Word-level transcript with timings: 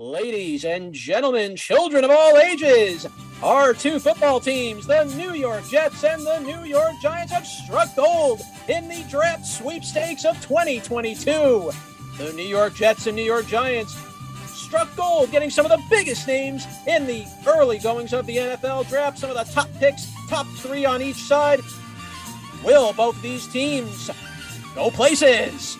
Ladies 0.00 0.64
and 0.64 0.94
gentlemen, 0.94 1.56
children 1.56 2.04
of 2.04 2.10
all 2.10 2.38
ages, 2.38 3.06
our 3.42 3.74
two 3.74 4.00
football 4.00 4.40
teams, 4.40 4.86
the 4.86 5.04
New 5.04 5.34
York 5.34 5.62
Jets 5.68 6.04
and 6.04 6.24
the 6.24 6.38
New 6.38 6.64
York 6.64 6.94
Giants, 7.02 7.34
have 7.34 7.46
struck 7.46 7.94
gold 7.94 8.40
in 8.66 8.88
the 8.88 9.04
draft 9.10 9.44
sweepstakes 9.44 10.24
of 10.24 10.40
2022. 10.40 11.70
The 12.16 12.32
New 12.32 12.46
York 12.46 12.74
Jets 12.74 13.08
and 13.08 13.14
New 13.14 13.22
York 13.22 13.46
Giants 13.46 13.94
struck 14.46 14.88
gold, 14.96 15.30
getting 15.32 15.50
some 15.50 15.66
of 15.66 15.70
the 15.70 15.84
biggest 15.90 16.26
names 16.26 16.66
in 16.86 17.06
the 17.06 17.26
early 17.46 17.76
goings 17.76 18.14
of 18.14 18.24
the 18.24 18.38
NFL 18.38 18.88
draft, 18.88 19.18
some 19.18 19.28
of 19.28 19.36
the 19.36 19.52
top 19.52 19.68
picks, 19.80 20.10
top 20.30 20.46
three 20.46 20.86
on 20.86 21.02
each 21.02 21.22
side. 21.24 21.60
Will 22.64 22.94
both 22.94 23.20
these 23.20 23.46
teams 23.48 24.10
go 24.74 24.90
places? 24.90 25.76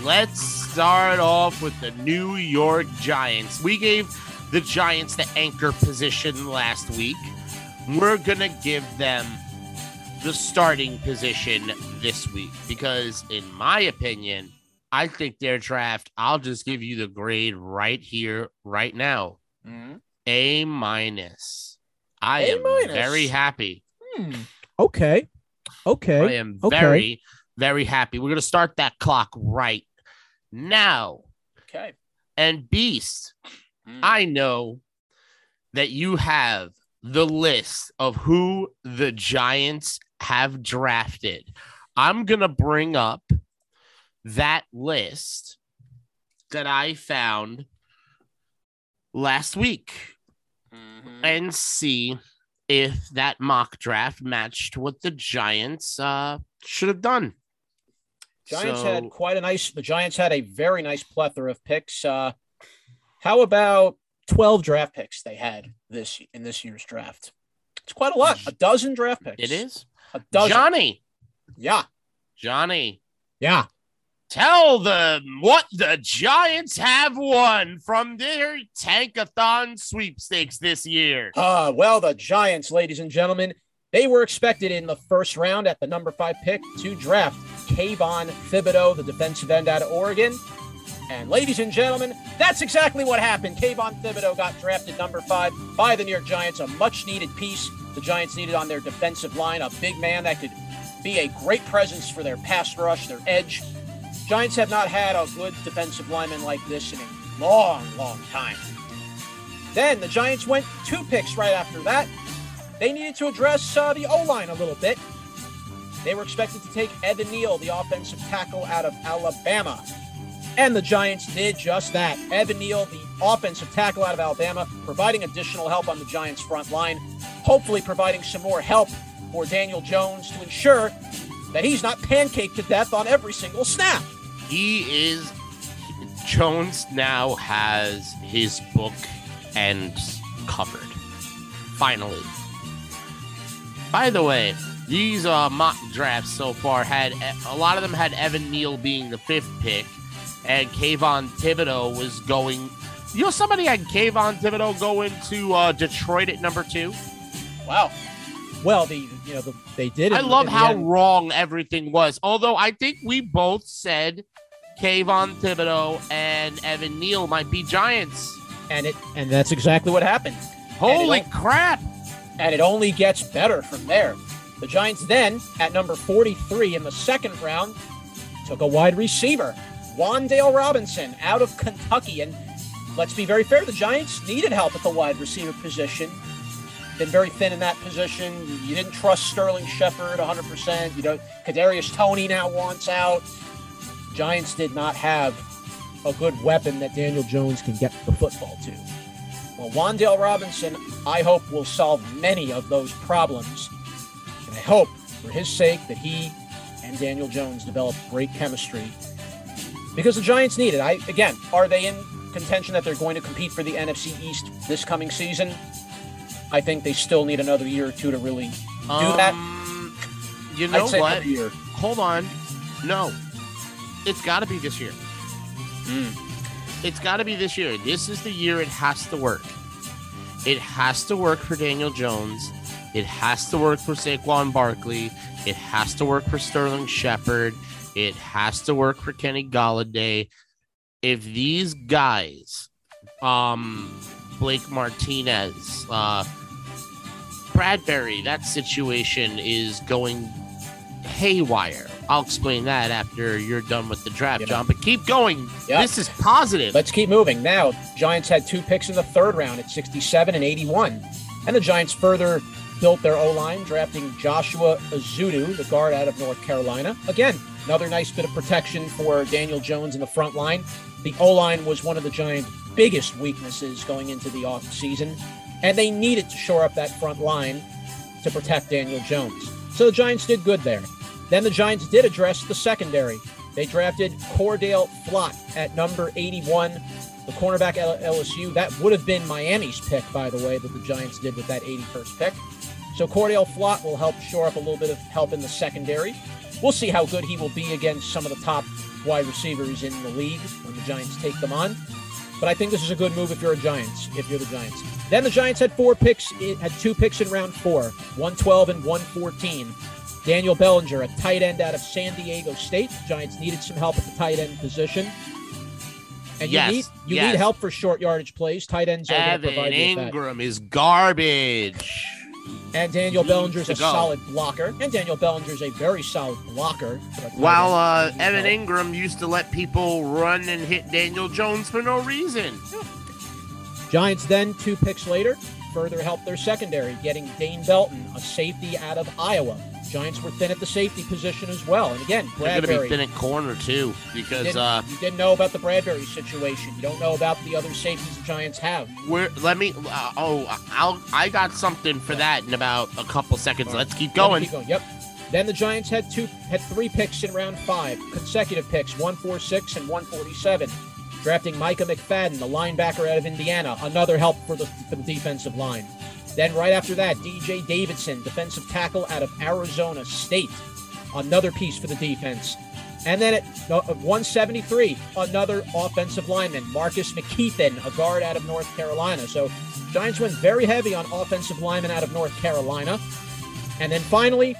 Let's 0.03 0.41
start 0.41 1.20
off 1.20 1.62
with 1.62 1.79
the 1.82 1.91
New 2.04 2.37
York 2.37 2.87
Giants. 2.99 3.62
We 3.62 3.77
gave 3.77 4.09
the 4.51 4.62
Giants 4.62 5.17
the 5.17 5.27
anchor 5.35 5.73
position 5.73 6.48
last 6.48 6.89
week. 6.91 7.17
We're 7.89 8.17
going 8.17 8.39
to 8.39 8.48
give 8.63 8.85
them 8.98 9.26
the 10.23 10.34
starting 10.34 10.98
position 10.99 11.73
this 11.99 12.32
week 12.32 12.51
because, 12.67 13.26
in 13.29 13.51
my 13.54 13.82
opinion, 13.82 14.51
I 14.91 15.07
think 15.07 15.39
their 15.39 15.57
draft, 15.57 16.11
I'll 16.17 16.39
just 16.39 16.65
give 16.65 16.84
you 16.84 16.97
the 16.97 17.07
grade 17.07 17.55
right 17.55 18.01
here, 18.01 18.49
right 18.63 18.93
now. 18.93 19.37
Mm-hmm. 19.67 19.98
A 20.27 20.65
minus. 20.65 21.77
I 22.21 22.41
A 22.41 22.55
am 22.55 22.87
very 22.87 23.27
happy. 23.27 23.83
Hmm. 24.15 24.33
Okay. 24.77 25.29
Okay. 25.85 26.20
I 26.20 26.31
am 26.33 26.59
okay. 26.63 26.79
very, 26.79 27.21
very 27.57 27.85
happy. 27.85 28.20
We're 28.20 28.29
going 28.29 28.35
to 28.35 28.41
start 28.41 28.77
that 28.77 28.99
clock 28.99 29.29
right 29.35 29.85
now. 30.51 31.21
Okay. 31.70 31.93
And 32.37 32.70
Beast, 32.70 33.33
mm. 33.87 33.99
I 34.03 34.26
know 34.26 34.79
that 35.73 35.89
you 35.89 36.17
have 36.17 36.71
the 37.01 37.26
list 37.26 37.91
of 37.98 38.15
who 38.15 38.70
the 38.83 39.11
Giants 39.11 39.99
have 40.20 40.61
drafted. 40.61 41.49
I'm 41.95 42.26
going 42.26 42.41
to 42.41 42.48
bring 42.48 42.95
up 42.95 43.23
that 44.23 44.63
list 44.71 45.57
that 46.51 46.67
I 46.67 46.93
found 46.93 47.65
last 49.13 49.55
week 49.55 49.93
mm-hmm. 50.73 51.23
and 51.25 51.53
see 51.53 52.19
if 52.67 53.09
that 53.09 53.39
mock 53.39 53.77
draft 53.79 54.21
matched 54.21 54.77
what 54.77 55.01
the 55.01 55.11
Giants 55.11 55.99
uh, 55.99 56.39
should 56.65 56.87
have 56.87 57.01
done. 57.01 57.33
Giants 58.45 58.81
so, 58.81 58.93
had 58.93 59.09
quite 59.09 59.37
a 59.37 59.41
nice. 59.41 59.71
The 59.71 59.81
Giants 59.81 60.17
had 60.17 60.33
a 60.33 60.41
very 60.41 60.81
nice 60.81 61.03
plethora 61.03 61.51
of 61.51 61.63
picks. 61.63 62.03
Uh, 62.03 62.33
how 63.21 63.41
about 63.41 63.97
twelve 64.27 64.63
draft 64.63 64.94
picks 64.94 65.21
they 65.21 65.35
had 65.35 65.73
this 65.89 66.21
in 66.33 66.43
this 66.43 66.65
year's 66.65 66.83
draft? 66.83 67.31
It's 67.83 67.93
quite 67.93 68.13
a 68.13 68.17
lot. 68.17 68.39
A 68.47 68.51
dozen 68.51 68.93
draft 68.93 69.23
picks. 69.23 69.41
It 69.41 69.51
is 69.51 69.85
a 70.13 70.21
dozen. 70.31 70.51
Johnny. 70.51 71.03
Yeah. 71.57 71.83
Johnny. 72.35 73.01
Yeah. 73.39 73.65
Tell 74.31 74.79
them 74.79 75.41
what 75.41 75.65
the 75.73 75.99
Giants 76.01 76.77
have 76.77 77.17
won 77.17 77.79
from 77.79 78.15
their 78.15 78.59
Tankathon 78.79 79.77
sweepstakes 79.77 80.57
this 80.57 80.85
year. 80.85 81.33
Uh, 81.35 81.73
well, 81.75 81.99
the 81.99 82.13
Giants, 82.13 82.71
ladies 82.71 82.99
and 82.99 83.11
gentlemen, 83.11 83.53
they 83.91 84.07
were 84.07 84.23
expected 84.23 84.71
in 84.71 84.85
the 84.85 84.95
first 84.95 85.35
round 85.35 85.67
at 85.67 85.81
the 85.81 85.87
number 85.87 86.13
five 86.13 86.37
pick 86.45 86.61
to 86.79 86.95
draft 86.95 87.37
Kayvon 87.67 88.27
Thibodeaux, 88.49 88.95
the 88.95 89.03
defensive 89.03 89.51
end 89.51 89.67
out 89.67 89.81
of 89.81 89.91
Oregon. 89.91 90.33
And 91.09 91.29
ladies 91.29 91.59
and 91.59 91.69
gentlemen, 91.69 92.13
that's 92.39 92.61
exactly 92.61 93.03
what 93.03 93.19
happened. 93.19 93.57
Kayvon 93.57 94.01
Thibodeaux 94.01 94.37
got 94.37 94.57
drafted 94.61 94.97
number 94.97 95.19
five 95.19 95.51
by 95.75 95.97
the 95.97 96.05
New 96.05 96.11
York 96.11 96.25
Giants, 96.25 96.61
a 96.61 96.67
much 96.67 97.05
needed 97.05 97.35
piece 97.35 97.69
the 97.95 98.01
Giants 98.01 98.37
needed 98.37 98.55
on 98.55 98.69
their 98.69 98.79
defensive 98.79 99.35
line, 99.35 99.61
a 99.61 99.69
big 99.81 99.97
man 99.99 100.23
that 100.23 100.39
could 100.39 100.51
be 101.03 101.19
a 101.19 101.27
great 101.43 101.65
presence 101.65 102.09
for 102.09 102.23
their 102.23 102.37
pass 102.37 102.77
rush, 102.77 103.07
their 103.07 103.19
edge. 103.27 103.61
Giants 104.31 104.55
have 104.55 104.69
not 104.69 104.87
had 104.87 105.17
a 105.17 105.27
good 105.35 105.53
defensive 105.65 106.09
lineman 106.09 106.41
like 106.41 106.65
this 106.69 106.93
in 106.93 106.99
a 107.01 107.41
long, 107.41 107.85
long 107.97 108.17
time. 108.31 108.55
Then 109.73 109.99
the 109.99 110.07
Giants 110.07 110.47
went 110.47 110.65
two 110.85 111.03
picks 111.03 111.35
right 111.35 111.51
after 111.51 111.81
that. 111.81 112.07
They 112.79 112.93
needed 112.93 113.17
to 113.17 113.27
address 113.27 113.75
uh, 113.75 113.91
the 113.91 114.05
O 114.05 114.23
line 114.23 114.47
a 114.47 114.53
little 114.53 114.75
bit. 114.75 114.97
They 116.05 116.15
were 116.15 116.23
expected 116.23 116.63
to 116.63 116.71
take 116.71 116.89
Evan 117.03 117.29
Neal, 117.29 117.57
the 117.57 117.77
offensive 117.77 118.19
tackle 118.29 118.63
out 118.63 118.85
of 118.85 118.93
Alabama. 119.03 119.83
And 120.57 120.77
the 120.77 120.81
Giants 120.81 121.25
did 121.35 121.57
just 121.57 121.91
that. 121.91 122.17
Evan 122.31 122.57
Neal, 122.57 122.85
the 122.85 123.01
offensive 123.21 123.69
tackle 123.73 124.05
out 124.05 124.13
of 124.13 124.21
Alabama, 124.21 124.65
providing 124.85 125.25
additional 125.25 125.67
help 125.67 125.89
on 125.89 125.99
the 125.99 126.05
Giants' 126.05 126.41
front 126.41 126.71
line, 126.71 126.99
hopefully 127.43 127.81
providing 127.81 128.23
some 128.23 128.43
more 128.43 128.61
help 128.61 128.87
for 129.33 129.45
Daniel 129.45 129.81
Jones 129.81 130.31
to 130.31 130.41
ensure 130.41 130.89
that 131.51 131.65
he's 131.65 131.83
not 131.83 131.97
pancaked 131.97 132.55
to 132.55 132.61
death 132.61 132.93
on 132.93 133.07
every 133.07 133.33
single 133.33 133.65
snap 133.65 134.01
he 134.51 134.81
is 135.07 135.31
Jones 136.25 136.85
now 136.91 137.35
has 137.35 138.13
his 138.22 138.62
book 138.75 138.94
and 139.56 139.94
covered. 140.45 140.89
Finally. 141.78 142.22
By 143.94 144.09
the 144.09 144.23
way, 144.23 144.53
these 144.90 145.25
uh, 145.25 145.50
mock 145.50 145.78
drafts 145.94 146.31
so 146.31 146.51
far 146.51 146.84
had 146.84 147.13
a 147.47 147.56
lot 147.56 147.78
of 147.78 147.81
them 147.81 147.94
had 147.94 148.13
Evan 148.13 148.51
Neal 148.51 148.75
being 148.78 149.09
the 149.09 149.17
fifth 149.17 149.50
pick, 149.61 149.85
and 150.45 150.67
Kayvon 150.69 151.28
Thibodeaux 151.28 151.97
was 151.97 152.19
going. 152.22 152.69
You 153.13 153.23
know, 153.23 153.29
somebody 153.29 153.66
had 153.66 153.79
Kayvon 153.81 154.35
Thibodeaux 154.35 154.78
go 154.81 155.01
into 155.01 155.53
uh, 155.53 155.72
Detroit 155.72 156.28
at 156.28 156.41
number 156.41 156.63
two. 156.63 156.94
Wow. 157.66 157.90
Well, 158.66 158.85
the 158.85 158.97
you 158.97 159.34
know 159.34 159.41
the, 159.41 159.56
they 159.78 159.90
did. 159.90 160.11
I 160.11 160.19
love 160.22 160.47
how 160.47 160.75
wrong 160.75 161.31
everything 161.31 161.91
was. 161.91 162.19
Although 162.22 162.57
I 162.57 162.72
think 162.72 162.97
we 163.03 163.22
both 163.22 163.66
said 163.66 164.23
Kayvon 164.81 165.35
Thibodeaux 165.35 166.01
and 166.09 166.59
Evan 166.65 166.99
Neal 166.99 167.27
might 167.27 167.51
be 167.51 167.61
Giants. 167.61 168.35
And 168.71 168.87
it 168.87 168.95
and 169.15 169.29
that's 169.29 169.51
exactly 169.51 169.91
what 169.91 170.01
happened. 170.01 170.35
Holy 170.79 171.19
and 171.19 171.31
crap! 171.31 171.79
And 172.39 172.55
it 172.55 172.59
only 172.59 172.91
gets 172.91 173.21
better 173.21 173.61
from 173.61 173.85
there. 173.85 174.15
The 174.59 174.65
Giants 174.65 175.05
then, 175.05 175.39
at 175.59 175.73
number 175.73 175.95
43 175.95 176.75
in 176.75 176.83
the 176.83 176.91
second 176.91 177.39
round, 177.41 177.75
took 178.47 178.61
a 178.61 178.67
wide 178.67 178.97
receiver, 178.97 179.55
Wan'Dale 179.97 180.53
Robinson, 180.53 181.15
out 181.21 181.43
of 181.43 181.55
Kentucky. 181.57 182.21
And 182.21 182.35
let's 182.97 183.13
be 183.13 183.25
very 183.25 183.43
fair, 183.43 183.63
the 183.63 183.71
Giants 183.71 184.27
needed 184.27 184.51
help 184.51 184.75
at 184.75 184.81
the 184.81 184.89
wide 184.89 185.17
receiver 185.17 185.53
position. 185.61 186.09
Been 186.97 187.09
very 187.09 187.29
thin 187.29 187.53
in 187.53 187.59
that 187.59 187.75
position. 187.77 188.33
You 188.65 188.75
didn't 188.75 188.93
trust 188.93 189.27
Sterling 189.27 189.65
Shepard 189.65 190.19
100%. 190.19 190.95
You 190.95 191.03
know, 191.03 191.19
Kadarius 191.45 191.93
Toney 191.93 192.27
now 192.27 192.49
wants 192.49 192.87
out. 192.87 193.22
Giants 194.13 194.55
did 194.55 194.73
not 194.73 194.96
have 194.96 195.35
a 196.05 196.13
good 196.13 196.40
weapon 196.43 196.79
that 196.79 196.96
Daniel 196.96 197.23
Jones 197.23 197.61
can 197.61 197.75
get 197.75 197.93
the 198.05 198.11
football 198.11 198.58
to. 198.63 198.72
Well, 199.58 199.69
Wan'Dale 199.72 200.19
Robinson, 200.19 200.75
I 201.05 201.22
hope, 201.22 201.49
will 201.52 201.66
solve 201.66 202.02
many 202.19 202.52
of 202.52 202.67
those 202.69 202.91
problems. 202.91 203.69
And 204.47 204.55
I 204.55 204.61
hope, 204.61 204.87
for 205.22 205.29
his 205.29 205.47
sake, 205.47 205.79
that 205.87 205.97
he 205.97 206.31
and 206.84 206.97
Daniel 206.99 207.28
Jones 207.28 207.63
develop 207.63 207.96
great 208.09 208.34
chemistry 208.34 208.91
because 209.96 210.16
the 210.16 210.22
Giants 210.22 210.58
need 210.58 210.73
it. 210.73 210.79
I 210.79 210.93
again, 211.08 211.35
are 211.53 211.67
they 211.67 211.85
in 211.85 211.96
contention 212.34 212.73
that 212.73 212.84
they're 212.84 212.96
going 212.96 213.16
to 213.16 213.22
compete 213.22 213.52
for 213.52 213.63
the 213.63 213.73
NFC 213.73 214.19
East 214.22 214.49
this 214.67 214.85
coming 214.85 215.11
season? 215.11 215.53
I 216.52 216.61
think 216.61 216.84
they 216.84 216.93
still 216.93 217.25
need 217.25 217.40
another 217.40 217.67
year 217.67 217.87
or 217.87 217.91
two 217.91 218.11
to 218.11 218.17
really 218.17 218.49
do 218.49 218.91
um, 218.91 219.17
that. 219.17 219.34
You 220.58 220.67
know 220.67 220.85
what? 220.85 221.23
Hold 221.23 221.99
on. 221.99 222.28
No, 222.84 223.13
it's 224.05 224.21
got 224.21 224.39
to 224.41 224.45
be 224.45 224.57
this 224.57 224.79
year. 224.79 224.91
Mm. 225.85 226.13
It's 226.83 226.99
got 226.99 227.17
to 227.17 227.25
be 227.25 227.35
this 227.35 227.57
year. 227.57 227.77
This 227.77 228.09
is 228.09 228.23
the 228.23 228.31
year 228.31 228.59
it 228.61 228.67
has 228.67 229.05
to 229.07 229.17
work. 229.17 229.43
It 230.45 230.57
has 230.57 231.03
to 231.05 231.15
work 231.15 231.39
for 231.39 231.55
Daniel 231.55 231.91
Jones. 231.91 232.51
It 232.95 233.05
has 233.05 233.49
to 233.51 233.57
work 233.57 233.79
for 233.79 233.93
Saquon 233.93 234.51
Barkley. 234.51 235.11
It 235.45 235.55
has 235.55 235.93
to 235.95 236.05
work 236.05 236.23
for 236.25 236.39
Sterling 236.39 236.87
Shepard. 236.87 237.53
It 237.95 238.15
has 238.15 238.61
to 238.63 238.73
work 238.73 238.97
for 238.97 239.13
Kenny 239.13 239.47
Golladay. 239.47 240.29
If 241.03 241.23
these 241.23 241.73
guys, 241.75 242.69
um, 243.21 243.99
Blake 244.39 244.67
Martinez, 244.71 245.85
uh, 245.91 246.23
Bradberry, 247.53 248.23
that 248.23 248.43
situation 248.43 249.37
is 249.37 249.81
going 249.81 250.23
haywire. 251.03 251.91
I'll 252.09 252.23
explain 252.23 252.65
that 252.65 252.91
after 252.91 253.37
you're 253.37 253.61
done 253.61 253.87
with 253.89 254.03
the 254.03 254.09
draft, 254.09 254.41
Yeah. 254.41 254.47
John. 254.47 254.67
But 254.67 254.81
keep 254.81 255.05
going. 255.05 255.49
Yeah. 255.67 255.81
This 255.81 255.97
is 255.97 256.09
positive. 256.19 256.74
Let's 256.74 256.92
keep 256.92 257.09
moving. 257.09 257.42
Now, 257.42 257.71
Giants 257.95 258.27
had 258.30 258.45
two 258.48 258.62
picks 258.62 258.89
in 258.89 258.95
the 258.95 259.03
third 259.03 259.36
round 259.36 259.59
at 259.59 259.69
67 259.69 260.36
and 260.36 260.44
81. 260.44 261.01
And 261.48 261.56
the 261.56 261.59
Giants 261.62 261.94
further 261.94 262.42
built 262.80 263.01
their 263.01 263.15
O 263.15 263.31
line, 263.31 263.63
drafting 263.63 264.13
Joshua 264.18 264.77
Ezeudu, 264.89 265.56
the 265.56 265.63
guard 265.65 265.94
out 265.94 266.07
of 266.07 266.18
North 266.19 266.42
Carolina. 266.44 266.95
Again, 267.07 267.39
another 267.65 267.88
nice 267.88 268.12
bit 268.12 268.25
of 268.25 268.31
protection 268.31 268.88
for 268.89 269.24
Daniel 269.25 269.59
Jones 269.59 269.95
in 269.95 270.01
the 270.01 270.07
front 270.07 270.36
line. 270.36 270.63
The 271.03 271.13
O 271.19 271.31
line 271.31 271.63
was 271.65 271.83
one 271.83 271.98
of 271.98 272.03
the 272.03 272.09
Giants' 272.09 272.50
biggest 272.75 273.15
weaknesses 273.18 273.83
going 273.83 274.09
into 274.09 274.30
the 274.30 274.44
offseason, 274.44 275.19
and 275.63 275.77
they 275.77 275.92
needed 275.92 276.30
to 276.30 276.38
shore 276.38 276.63
up 276.63 276.74
that 276.75 276.89
front 277.00 277.19
line 277.19 277.62
to 278.24 278.31
protect 278.31 278.69
Daniel 278.69 279.00
Jones. 279.01 279.51
So 279.71 279.86
the 279.86 279.92
Giants 279.92 280.25
did 280.27 280.44
good 280.44 280.59
there. 280.62 280.81
Then 281.31 281.45
the 281.45 281.50
Giants 281.50 281.88
did 281.88 282.04
address 282.04 282.44
the 282.44 282.54
secondary. 282.54 283.18
They 283.56 283.66
drafted 283.66 284.12
Cordale 284.36 284.89
Flott 285.06 285.36
at 285.56 285.74
number 285.78 286.12
81, 286.18 286.74
the 287.25 287.31
cornerback 287.31 287.78
at 287.78 288.01
LSU. 288.01 288.54
That 288.54 288.78
would 288.80 288.92
have 288.92 289.06
been 289.06 289.25
Miami's 289.28 289.80
pick, 289.80 290.04
by 290.12 290.30
the 290.30 290.45
way, 290.45 290.57
that 290.57 290.74
the 290.74 290.81
Giants 290.81 291.19
did 291.19 291.38
with 291.38 291.48
that 291.48 291.62
81st 291.62 292.19
pick. 292.19 292.33
So 292.98 293.07
Cordale 293.07 293.48
Flott 293.48 293.81
will 293.81 293.95
help 293.95 294.19
shore 294.19 294.45
up 294.45 294.57
a 294.57 294.60
little 294.60 294.75
bit 294.75 294.89
of 294.89 294.98
help 294.98 295.31
in 295.31 295.42
the 295.42 295.48
secondary. 295.48 296.13
We'll 296.62 296.74
see 296.74 296.89
how 296.89 297.06
good 297.06 297.24
he 297.24 297.38
will 297.38 297.50
be 297.50 297.74
against 297.74 298.12
some 298.12 298.25
of 298.25 298.38
the 298.38 298.44
top 298.44 298.66
wide 299.06 299.25
receivers 299.25 299.84
in 299.84 300.04
the 300.04 300.10
league 300.10 300.42
when 300.66 300.75
the 300.75 300.81
Giants 300.81 301.16
take 301.22 301.39
them 301.39 301.54
on. 301.54 301.77
But 302.42 302.50
I 302.50 302.54
think 302.54 302.72
this 302.72 302.84
is 302.84 302.92
a 302.92 302.95
good 302.95 303.16
move 303.16 303.31
if 303.31 303.42
you're 303.42 303.54
a 303.54 303.57
Giants. 303.57 304.10
If 304.18 304.30
you're 304.30 304.39
the 304.39 304.45
Giants, 304.45 304.84
then 305.10 305.24
the 305.24 305.30
Giants 305.30 305.62
had 305.62 305.72
four 305.72 305.95
picks. 305.95 306.34
It 306.42 306.57
had 306.57 306.72
two 306.74 306.94
picks 306.94 307.22
in 307.22 307.30
round 307.30 307.54
four, 307.54 307.84
112 308.18 308.69
and 308.69 308.84
114. 308.84 309.74
Daniel 310.26 310.56
Bellinger, 310.56 311.02
a 311.02 311.08
tight 311.20 311.42
end 311.42 311.62
out 311.62 311.74
of 311.74 311.82
San 311.82 312.14
Diego 312.16 312.54
State. 312.54 312.92
Giants 313.08 313.40
needed 313.40 313.62
some 313.64 313.76
help 313.78 313.98
at 313.98 314.04
the 314.04 314.16
tight 314.18 314.38
end 314.40 314.58
position. 314.60 315.08
And 316.40 316.50
you 316.52 316.58
Yes, 316.58 316.72
need 316.72 316.86
you 317.08 317.16
yes. 317.18 317.32
need 317.34 317.38
help 317.38 317.58
for 317.58 317.70
short 317.72 318.02
yardage 318.02 318.34
plays. 318.36 318.66
Tight 318.66 318.88
ends 318.90 319.10
are 319.10 319.14
going 319.14 319.24
to 319.26 319.32
Evan 319.34 319.54
provide 319.54 319.74
you. 319.74 319.80
Ingram 319.80 320.42
is 320.42 320.60
garbage. 320.60 322.06
And 322.74 322.92
Daniel 322.94 323.24
Bellinger 323.24 323.60
is 323.60 323.70
a 323.70 323.74
go. 323.76 323.92
solid 323.92 324.20
blocker. 324.28 324.74
And 324.82 324.92
Daniel 324.92 325.16
Bellinger 325.18 325.52
is 325.52 325.62
a 325.62 325.70
very 325.72 326.02
solid 326.02 326.38
blocker. 326.48 327.00
for 327.16 327.28
a 327.28 327.30
tight 327.30 327.40
While 327.40 327.74
uh, 327.74 328.06
end. 328.06 328.14
He 328.14 328.18
needs 328.18 328.22
Evan 328.28 328.40
help. 328.46 328.54
Ingram 328.54 328.94
used 328.94 329.20
to 329.20 329.28
let 329.28 329.52
people 329.52 330.06
run 330.06 330.48
and 330.50 330.62
hit 330.66 330.90
Daniel 330.92 331.28
Jones 331.30 331.70
for 331.70 331.82
no 331.82 332.00
reason. 332.02 332.58
Giants 333.92 334.26
then, 334.26 334.54
two 334.56 334.76
picks 334.78 335.06
later, 335.06 335.36
further 335.74 336.02
helped 336.02 336.26
their 336.26 336.38
secondary, 336.38 336.98
getting 337.04 337.30
Dane 337.38 337.64
Belton, 337.66 338.06
a 338.16 338.20
safety 338.20 338.78
out 338.78 338.98
of 338.98 339.08
Iowa. 339.20 339.58
Giants 339.92 340.24
were 340.24 340.32
thin 340.32 340.52
at 340.52 340.60
the 340.60 340.66
safety 340.66 341.04
position 341.04 341.50
as 341.50 341.68
well. 341.68 341.92
And 341.92 342.02
again, 342.02 342.28
Bradberry. 342.28 342.38
They're 342.38 342.62
going 342.62 342.78
to 342.78 342.82
be 342.84 342.90
thin 342.90 343.00
at 343.02 343.16
corner 343.16 343.56
too 343.56 343.94
You 344.14 344.24
because 344.24 344.46
didn't, 344.46 344.62
uh, 344.62 344.82
you 344.88 344.98
didn't 344.98 345.18
know 345.18 345.34
about 345.34 345.52
the 345.52 345.60
Bradberry 345.60 346.06
situation. 346.06 346.74
You 346.76 346.82
don't 346.82 347.00
know 347.00 347.14
about 347.14 347.38
the 347.44 347.56
other 347.56 347.74
safeties 347.74 348.18
the 348.18 348.24
Giants 348.24 348.58
have. 348.60 348.90
we're 349.10 349.30
let 349.42 349.58
me. 349.58 349.74
Uh, 349.88 350.12
oh, 350.16 350.60
I'll 350.72 351.02
I 351.14 351.30
got 351.30 351.52
something 351.52 352.00
for 352.00 352.16
that 352.16 352.46
in 352.46 352.54
about 352.54 352.90
a 352.98 353.04
couple 353.04 353.38
seconds. 353.38 353.68
Right. 353.68 353.80
Let's 353.80 353.94
keep 353.94 354.14
going. 354.14 354.44
keep 354.44 354.52
going. 354.52 354.68
Yep. 354.68 354.82
Then 355.32 355.46
the 355.46 355.54
Giants 355.54 355.90
had 355.90 356.10
two 356.10 356.26
had 356.50 356.62
three 356.62 356.90
picks 356.90 357.24
in 357.24 357.34
round 357.34 357.60
five, 357.60 358.00
consecutive 358.12 358.70
picks, 358.70 358.94
146 358.94 359.76
and 359.76 359.88
147. 359.90 360.70
Drafting 361.24 361.56
Micah 361.58 361.86
McFadden, 361.86 362.40
the 362.40 362.48
linebacker 362.48 363.08
out 363.08 363.18
of 363.18 363.28
Indiana, 363.28 363.78
another 363.82 364.18
help 364.18 364.36
for 364.48 364.56
the, 364.56 364.66
for 364.66 364.96
the 364.96 365.04
defensive 365.04 365.56
line. 365.56 365.86
Then 366.36 366.54
right 366.56 366.74
after 366.74 366.95
that, 366.95 367.18
DJ 367.18 367.66
Davidson, 367.66 368.22
defensive 368.24 368.68
tackle 368.69 369.06
out 369.10 369.24
of 369.24 369.42
Arizona 369.42 370.06
State, 370.06 370.51
another 371.16 371.51
piece 371.51 371.78
for 371.78 371.88
the 371.88 371.95
defense. 371.95 372.56
And 373.06 373.19
then 373.22 373.33
at 373.33 373.44
uh, 373.69 373.81
173, 373.81 374.98
another 375.18 375.63
offensive 375.75 376.30
lineman, 376.30 376.63
Marcus 376.72 377.13
McKethan, 377.13 377.86
a 377.86 377.95
guard 377.98 378.22
out 378.22 378.36
of 378.36 378.45
North 378.45 378.68
Carolina. 378.78 379.28
So 379.28 379.50
Giants 379.92 380.19
went 380.19 380.33
very 380.33 380.66
heavy 380.66 380.94
on 380.94 381.06
offensive 381.12 381.60
linemen 381.60 381.92
out 381.92 382.04
of 382.04 382.13
North 382.13 382.36
Carolina. 382.42 383.00
And 383.80 383.92
then 383.92 384.01
finally, 384.01 384.56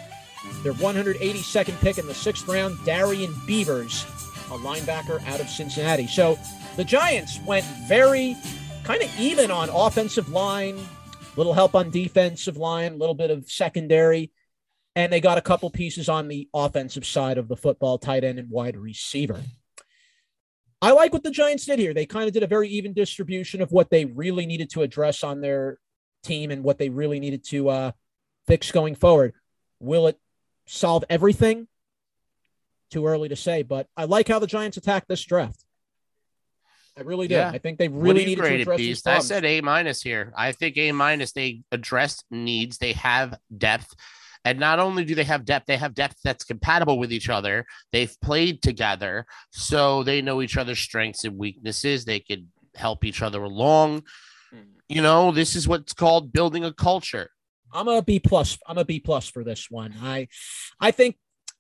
their 0.64 0.74
182nd 0.74 1.80
pick 1.82 2.00
in 2.00 2.08
the 2.08 2.16
sixth 2.16 2.48
round, 2.48 2.84
Darrian 2.84 3.34
Beavers, 3.46 4.04
a 4.50 4.58
linebacker 4.58 5.26
out 5.28 5.40
of 5.40 5.48
Cincinnati. 5.48 6.08
So 6.08 6.38
the 6.78 6.84
Giants 6.84 7.40
went 7.46 7.66
very 7.88 8.36
kind 8.84 9.04
of 9.04 9.20
even 9.20 9.52
on 9.52 9.70
offensive 9.70 10.30
line, 10.30 10.80
little 11.42 11.54
help 11.56 11.74
on 11.74 11.90
defensive 11.90 12.56
line, 12.56 12.94
a 12.94 12.98
little 12.98 13.16
bit 13.16 13.32
of 13.32 13.50
secondary, 13.50 14.32
and 14.96 15.12
they 15.12 15.20
got 15.20 15.40
a 15.40 15.42
couple 15.42 15.72
pieces 15.72 16.08
on 16.08 16.28
the 16.28 16.48
offensive 16.54 17.04
side 17.04 17.40
of 17.40 17.48
the 17.48 17.58
football, 17.58 17.98
tight 17.98 18.24
end 18.24 18.38
and 18.38 18.52
wide 18.52 18.78
receiver. 18.78 19.42
I 20.84 20.92
like 20.92 21.14
what 21.14 21.24
the 21.24 21.32
Giants 21.32 21.66
did 21.66 21.80
here. 21.80 21.96
They 21.96 22.06
kind 22.06 22.28
of 22.28 22.34
did 22.34 22.44
a 22.44 22.48
very 22.48 22.70
even 22.70 22.94
distribution 22.94 23.60
of 23.62 23.72
what 23.72 23.90
they 23.90 24.06
really 24.06 24.46
needed 24.46 24.70
to 24.72 24.84
address 24.84 25.24
on 25.24 25.42
their 25.42 25.80
team 26.24 26.52
and 26.52 26.64
what 26.64 26.78
they 26.78 26.90
really 26.90 27.20
needed 27.20 27.44
to 27.46 27.70
uh, 27.70 27.92
fix 28.46 28.72
going 28.72 28.94
forward. 28.94 29.34
Will 29.80 30.06
it 30.08 30.20
solve 30.68 31.04
everything? 31.10 31.68
Too 32.92 33.08
early 33.08 33.30
to 33.30 33.36
say, 33.36 33.64
but 33.64 33.88
I 33.98 34.04
like 34.04 34.28
how 34.28 34.38
the 34.38 34.46
Giants 34.46 34.78
attacked 34.78 35.08
this 35.08 35.24
draft. 35.24 35.64
I 36.98 37.02
really 37.02 37.28
do. 37.28 37.36
Yeah. 37.36 37.50
I 37.50 37.58
think 37.58 37.78
they 37.78 37.88
really 37.88 38.30
you 38.30 38.36
to 38.36 38.44
address 38.44 38.78
these 38.78 38.88
Beast? 38.88 39.08
I 39.08 39.20
said 39.20 39.46
A 39.46 39.62
minus 39.62 40.02
here. 40.02 40.34
I 40.36 40.52
think 40.52 40.78
A 40.78 40.92
minus. 40.92 41.32
They 41.32 41.62
addressed 41.72 42.26
needs. 42.30 42.78
They 42.78 42.94
have 42.94 43.38
depth, 43.58 43.94
and 44.44 44.60
not 44.60 44.80
only 44.80 45.06
do 45.06 45.16
they 45.16 45.24
have 45.24 45.46
depth, 45.46 45.68
they 45.68 45.78
have 45.78 45.94
depth 45.94 46.18
that's 46.24 46.44
compatible 46.44 47.00
with 47.00 47.14
each 47.14 47.30
other. 47.30 47.66
They've 47.92 48.16
played 48.22 48.62
together, 48.62 49.26
so 49.52 50.04
they 50.04 50.22
know 50.22 50.42
each 50.42 50.58
other's 50.58 50.80
strengths 50.80 51.24
and 51.24 51.38
weaknesses. 51.38 52.06
They 52.06 52.20
could 52.20 52.48
help 52.76 53.06
each 53.06 53.22
other 53.22 53.44
along. 53.44 54.04
You 54.90 55.02
know, 55.02 55.32
this 55.32 55.56
is 55.56 55.70
what's 55.70 55.94
called 55.94 56.34
building 56.34 56.66
a 56.66 56.74
culture. 56.74 57.30
I'm 57.72 57.88
a 57.88 58.02
B 58.02 58.20
plus. 58.20 58.58
I'm 58.68 58.78
a 58.78 58.84
B 58.84 59.00
plus 59.00 59.30
for 59.30 59.46
this 59.46 59.72
one. 59.72 59.94
I, 60.02 60.28
I 60.82 60.92
think, 60.92 61.16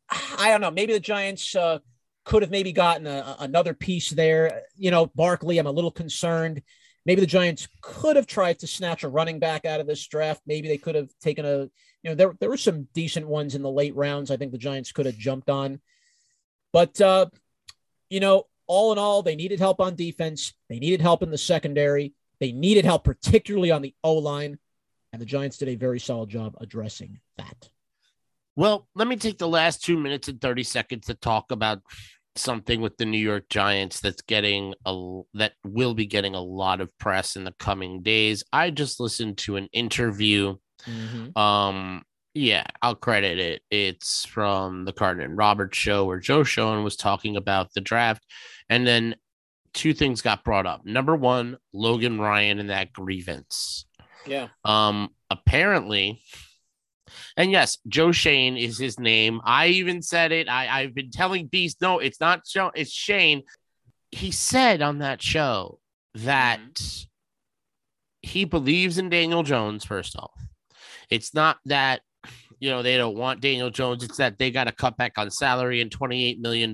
I 0.09 0.49
don't 0.49 0.59
know. 0.59 0.71
Maybe 0.71 0.91
the 0.91 0.99
Giants 0.99 1.55
uh, 1.55 1.79
could 2.23 2.41
have 2.41 2.51
maybe 2.51 2.71
gotten 2.71 3.07
a, 3.07 3.36
another 3.39 3.74
piece 3.74 4.10
there. 4.10 4.63
You 4.75 4.91
know, 4.91 5.07
Barkley. 5.07 5.57
I'm 5.57 5.67
a 5.67 5.72
little 5.72 5.91
concerned. 5.91 6.62
Maybe 7.05 7.22
the 7.22 7.27
Giants 7.27 7.67
could 7.81 8.15
have 8.15 8.27
tried 8.27 8.60
to 8.60 8.67
snatch 8.67 9.03
a 9.03 9.10
running 9.10 9.39
back 9.39 9.65
out 9.65 9.79
of 9.79 9.88
this 9.88 10.05
draft. 10.05 10.41
Maybe 10.45 10.67
they 10.67 10.77
could 10.77 10.95
have 10.95 11.10
taken 11.22 11.45
a. 11.45 11.69
You 12.03 12.10
know, 12.10 12.15
there 12.15 12.34
there 12.39 12.50
were 12.50 12.57
some 12.57 12.88
decent 12.93 13.27
ones 13.27 13.55
in 13.55 13.62
the 13.62 13.72
late 13.72 13.95
rounds. 13.95 14.31
I 14.31 14.38
think 14.38 14.51
the 14.51 14.57
Giants 14.57 14.91
could 14.91 15.05
have 15.05 15.17
jumped 15.17 15.50
on, 15.50 15.79
but 16.74 17.00
uh, 17.00 17.27
you 18.10 18.19
know, 18.19 18.45
all 18.67 18.91
in 18.91 18.98
all, 18.98 19.22
they 19.22 19.36
needed 19.36 19.60
help 19.60 19.79
on 19.79 19.95
defense. 19.95 20.53
They 20.69 20.79
needed 20.79 21.01
help 21.01 21.24
in 21.24 21.31
the 21.31 21.38
secondary. 21.38 22.13
They 22.39 22.51
needed 22.51 22.86
help, 22.86 23.03
particularly 23.03 23.72
on 23.72 23.81
the 23.81 23.93
O 24.03 24.13
line. 24.15 24.57
And 25.13 25.22
the 25.22 25.25
Giants 25.25 25.57
did 25.57 25.69
a 25.69 25.75
very 25.75 26.00
solid 26.00 26.29
job 26.29 26.55
addressing 26.60 27.19
that. 27.38 27.69
Well, 28.55 28.88
let 28.95 29.07
me 29.07 29.15
take 29.15 29.38
the 29.38 29.48
last 29.48 29.84
two 29.84 29.98
minutes 29.98 30.27
and 30.27 30.39
30 30.39 30.63
seconds 30.63 31.07
to 31.07 31.13
talk 31.13 31.51
about 31.51 31.81
something 32.35 32.81
with 32.81 32.97
the 32.97 33.05
New 33.05 33.17
York 33.17 33.50
Giants 33.50 34.00
that's 34.00 34.21
getting 34.21 34.73
a 34.85 35.21
that 35.33 35.53
will 35.65 35.93
be 35.93 36.05
getting 36.05 36.35
a 36.35 36.41
lot 36.41 36.81
of 36.81 36.97
press 36.97 37.35
in 37.35 37.43
the 37.43 37.53
coming 37.59 38.01
days. 38.01 38.43
I 38.53 38.69
just 38.69 39.00
listened 39.00 39.38
to 39.39 39.57
an 39.57 39.67
interview. 39.73 40.55
Um, 41.35 42.03
yeah, 42.33 42.63
I'll 42.81 42.95
credit 42.95 43.39
it. 43.39 43.61
It's 43.69 44.25
from 44.25 44.85
the 44.85 44.93
Carter 44.93 45.21
and 45.21 45.38
Roberts 45.38 45.77
show 45.77 46.05
where 46.05 46.19
Joe 46.19 46.43
Schoen 46.43 46.83
was 46.83 46.95
talking 46.95 47.35
about 47.35 47.73
the 47.73 47.81
draft, 47.81 48.23
and 48.69 48.88
then 48.88 49.15
two 49.73 49.93
things 49.93 50.21
got 50.21 50.43
brought 50.43 50.65
up. 50.65 50.85
Number 50.85 51.15
one, 51.15 51.57
Logan 51.73 52.19
Ryan 52.19 52.59
and 52.59 52.69
that 52.69 52.93
grievance. 52.93 53.85
Yeah. 54.25 54.47
Um, 54.63 55.09
apparently, 55.29 56.21
and 57.38 57.51
yes, 57.51 57.77
Joe 57.88 58.12
Schoen 58.12 58.58
is 58.58 58.77
his 58.77 59.00
name. 59.00 59.41
I 59.44 59.68
even 59.68 60.01
said 60.01 60.32
it. 60.32 60.50
I, 60.50 60.68
I've 60.68 60.96
been 60.96 61.12
telling 61.12 61.48
Beast, 61.48 61.82
no, 61.82 62.00
it's 62.00 62.20
not 62.20 62.46
Joe, 62.46 62.72
it's 62.75 62.91
Shane. 62.91 63.44
He 64.12 64.32
said 64.32 64.82
on 64.82 65.00
that 65.00 65.22
show 65.22 65.80
that 66.15 66.60
mm-hmm. 66.60 67.08
he 68.22 68.46
believes 68.46 68.98
in 68.98 69.10
Daniel 69.10 69.44
Jones, 69.44 69.86
first 69.86 70.18
off. 70.18 70.39
It's 71.10 71.34
not 71.34 71.58
that 71.65 72.01
you 72.60 72.70
know 72.70 72.82
they 72.82 72.98
don't 72.98 73.18
want 73.18 73.41
Daniel 73.41 73.70
Jones, 73.70 74.03
it's 74.03 74.18
that 74.18 74.38
they 74.38 74.51
got 74.51 74.65
to 74.65 74.72
cut 74.72 74.98
back 74.98 75.18
on 75.18 75.32
salary 75.32 75.82
and 75.82 75.91
$28 75.91 76.39
million 76.39 76.74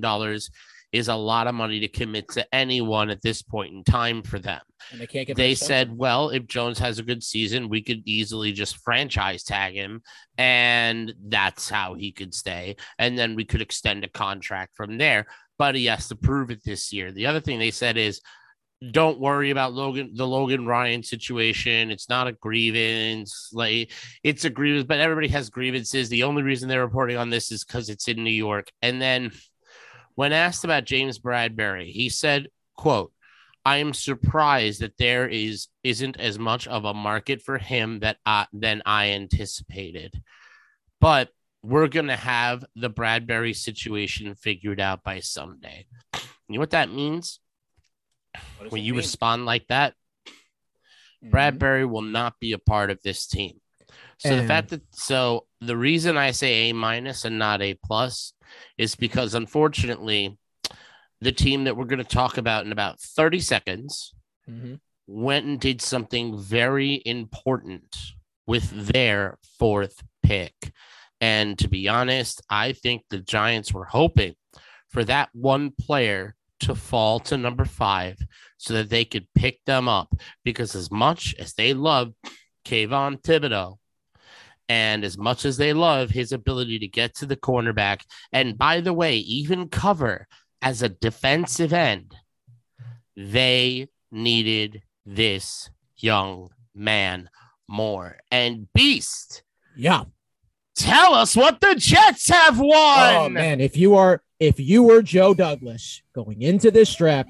is 0.92 1.08
a 1.08 1.14
lot 1.14 1.46
of 1.46 1.54
money 1.54 1.80
to 1.80 1.88
commit 1.88 2.28
to 2.30 2.54
anyone 2.54 3.10
at 3.10 3.20
this 3.22 3.42
point 3.42 3.74
in 3.74 3.84
time 3.84 4.22
for 4.22 4.38
them. 4.38 4.60
And 4.90 5.00
they 5.00 5.06
can't 5.06 5.26
get. 5.26 5.36
They 5.36 5.54
said, 5.54 5.96
well, 5.96 6.30
if 6.30 6.46
Jones 6.46 6.78
has 6.78 6.98
a 6.98 7.02
good 7.02 7.22
season, 7.22 7.68
we 7.68 7.82
could 7.82 8.02
easily 8.06 8.52
just 8.52 8.78
franchise 8.78 9.44
tag 9.44 9.74
him, 9.74 10.02
and 10.38 11.12
that's 11.28 11.68
how 11.68 11.94
he 11.94 12.12
could 12.12 12.34
stay. 12.34 12.76
And 12.98 13.18
then 13.18 13.34
we 13.34 13.44
could 13.44 13.60
extend 13.60 14.04
a 14.04 14.08
contract 14.08 14.76
from 14.76 14.98
there. 14.98 15.26
But 15.58 15.74
he 15.74 15.86
has 15.86 16.08
to 16.08 16.16
prove 16.16 16.50
it 16.50 16.62
this 16.64 16.92
year. 16.92 17.10
The 17.10 17.26
other 17.26 17.40
thing 17.40 17.58
they 17.58 17.72
said 17.72 17.96
is, 17.96 18.20
don't 18.92 19.18
worry 19.18 19.50
about 19.50 19.72
Logan, 19.72 20.12
the 20.14 20.26
Logan 20.26 20.64
Ryan 20.64 21.02
situation. 21.02 21.90
It's 21.90 22.08
not 22.08 22.28
a 22.28 22.32
grievance. 22.32 23.50
Like 23.52 23.90
it's 24.22 24.44
a 24.44 24.50
grievance, 24.50 24.86
but 24.86 25.00
everybody 25.00 25.26
has 25.28 25.50
grievances. 25.50 26.08
The 26.08 26.22
only 26.22 26.44
reason 26.44 26.68
they're 26.68 26.86
reporting 26.86 27.16
on 27.16 27.28
this 27.28 27.50
is 27.50 27.64
because 27.64 27.88
it's 27.88 28.06
in 28.06 28.22
New 28.22 28.30
York. 28.30 28.70
And 28.80 29.02
then 29.02 29.32
when 30.18 30.32
asked 30.32 30.64
about 30.64 30.84
James 30.84 31.20
Bradberry, 31.20 31.92
he 31.92 32.08
said, 32.08 32.48
quote, 32.76 33.12
I 33.64 33.76
am 33.76 33.94
surprised 33.94 34.80
that 34.80 34.98
there 34.98 35.28
is 35.28 35.68
isn't 35.84 36.18
as 36.18 36.40
much 36.40 36.66
of 36.66 36.84
a 36.84 36.92
market 36.92 37.40
for 37.40 37.56
him 37.56 38.00
that 38.00 38.16
I, 38.26 38.48
than 38.52 38.82
I 38.84 39.10
anticipated. 39.10 40.20
But 41.00 41.28
we're 41.62 41.86
gonna 41.86 42.16
have 42.16 42.64
the 42.74 42.90
Bradberry 42.90 43.54
situation 43.54 44.34
figured 44.34 44.80
out 44.80 45.04
by 45.04 45.20
Sunday. 45.20 45.86
You 46.14 46.54
know 46.54 46.58
what 46.58 46.70
that 46.70 46.90
means? 46.92 47.38
when 48.70 48.82
you 48.82 48.94
mean? 48.94 48.98
respond 48.98 49.46
like 49.46 49.68
that, 49.68 49.94
mm-hmm. 50.26 51.30
Bradberry 51.32 51.88
will 51.88 52.02
not 52.02 52.40
be 52.40 52.54
a 52.54 52.58
part 52.58 52.90
of 52.90 53.00
this 53.04 53.28
team. 53.28 53.60
So 54.18 54.30
and... 54.30 54.40
the 54.40 54.48
fact 54.48 54.70
that 54.70 54.82
so 54.90 55.46
the 55.60 55.76
reason 55.76 56.16
I 56.16 56.32
say 56.32 56.70
A 56.70 56.72
minus 56.72 57.24
and 57.24 57.38
not 57.38 57.62
A 57.62 57.74
plus 57.74 58.32
is 58.76 58.94
because 58.94 59.34
unfortunately, 59.34 60.38
the 61.20 61.32
team 61.32 61.64
that 61.64 61.76
we're 61.76 61.84
going 61.84 61.98
to 61.98 62.04
talk 62.04 62.38
about 62.38 62.64
in 62.64 62.72
about 62.72 63.00
30 63.00 63.40
seconds 63.40 64.14
mm-hmm. 64.48 64.74
went 65.06 65.46
and 65.46 65.60
did 65.60 65.80
something 65.80 66.38
very 66.38 67.02
important 67.04 67.96
with 68.46 68.70
their 68.70 69.38
fourth 69.58 70.02
pick. 70.22 70.72
And 71.20 71.58
to 71.58 71.68
be 71.68 71.88
honest, 71.88 72.40
I 72.48 72.72
think 72.72 73.02
the 73.10 73.18
Giants 73.18 73.72
were 73.72 73.84
hoping 73.84 74.34
for 74.88 75.04
that 75.04 75.28
one 75.32 75.72
player 75.72 76.34
to 76.60 76.74
fall 76.74 77.20
to 77.20 77.36
number 77.36 77.64
five 77.64 78.18
so 78.56 78.74
that 78.74 78.90
they 78.90 79.04
could 79.04 79.26
pick 79.34 79.64
them 79.64 79.88
up. 79.88 80.14
Because 80.44 80.74
as 80.74 80.90
much 80.90 81.34
as 81.38 81.54
they 81.54 81.74
love 81.74 82.12
Kayvon 82.64 83.20
Thibodeaux, 83.20 83.78
and 84.68 85.04
as 85.04 85.16
much 85.16 85.44
as 85.44 85.56
they 85.56 85.72
love 85.72 86.10
his 86.10 86.32
ability 86.32 86.78
to 86.78 86.88
get 86.88 87.14
to 87.16 87.26
the 87.26 87.36
cornerback, 87.36 88.02
and 88.32 88.58
by 88.58 88.80
the 88.80 88.92
way, 88.92 89.16
even 89.16 89.68
cover 89.68 90.26
as 90.60 90.82
a 90.82 90.88
defensive 90.88 91.72
end, 91.72 92.14
they 93.16 93.88
needed 94.10 94.82
this 95.06 95.70
young 95.96 96.50
man 96.74 97.30
more. 97.68 98.18
And 98.30 98.68
Beast. 98.72 99.42
Yeah. 99.76 100.04
Tell 100.76 101.14
us 101.14 101.34
what 101.34 101.60
the 101.60 101.74
Jets 101.74 102.28
have 102.28 102.60
won. 102.60 103.14
Oh 103.14 103.28
man, 103.28 103.60
if 103.60 103.76
you 103.76 103.96
are 103.96 104.22
if 104.38 104.60
you 104.60 104.84
were 104.84 105.02
Joe 105.02 105.34
Douglas 105.34 106.02
going 106.14 106.42
into 106.42 106.70
this 106.70 106.94
draft, 106.94 107.28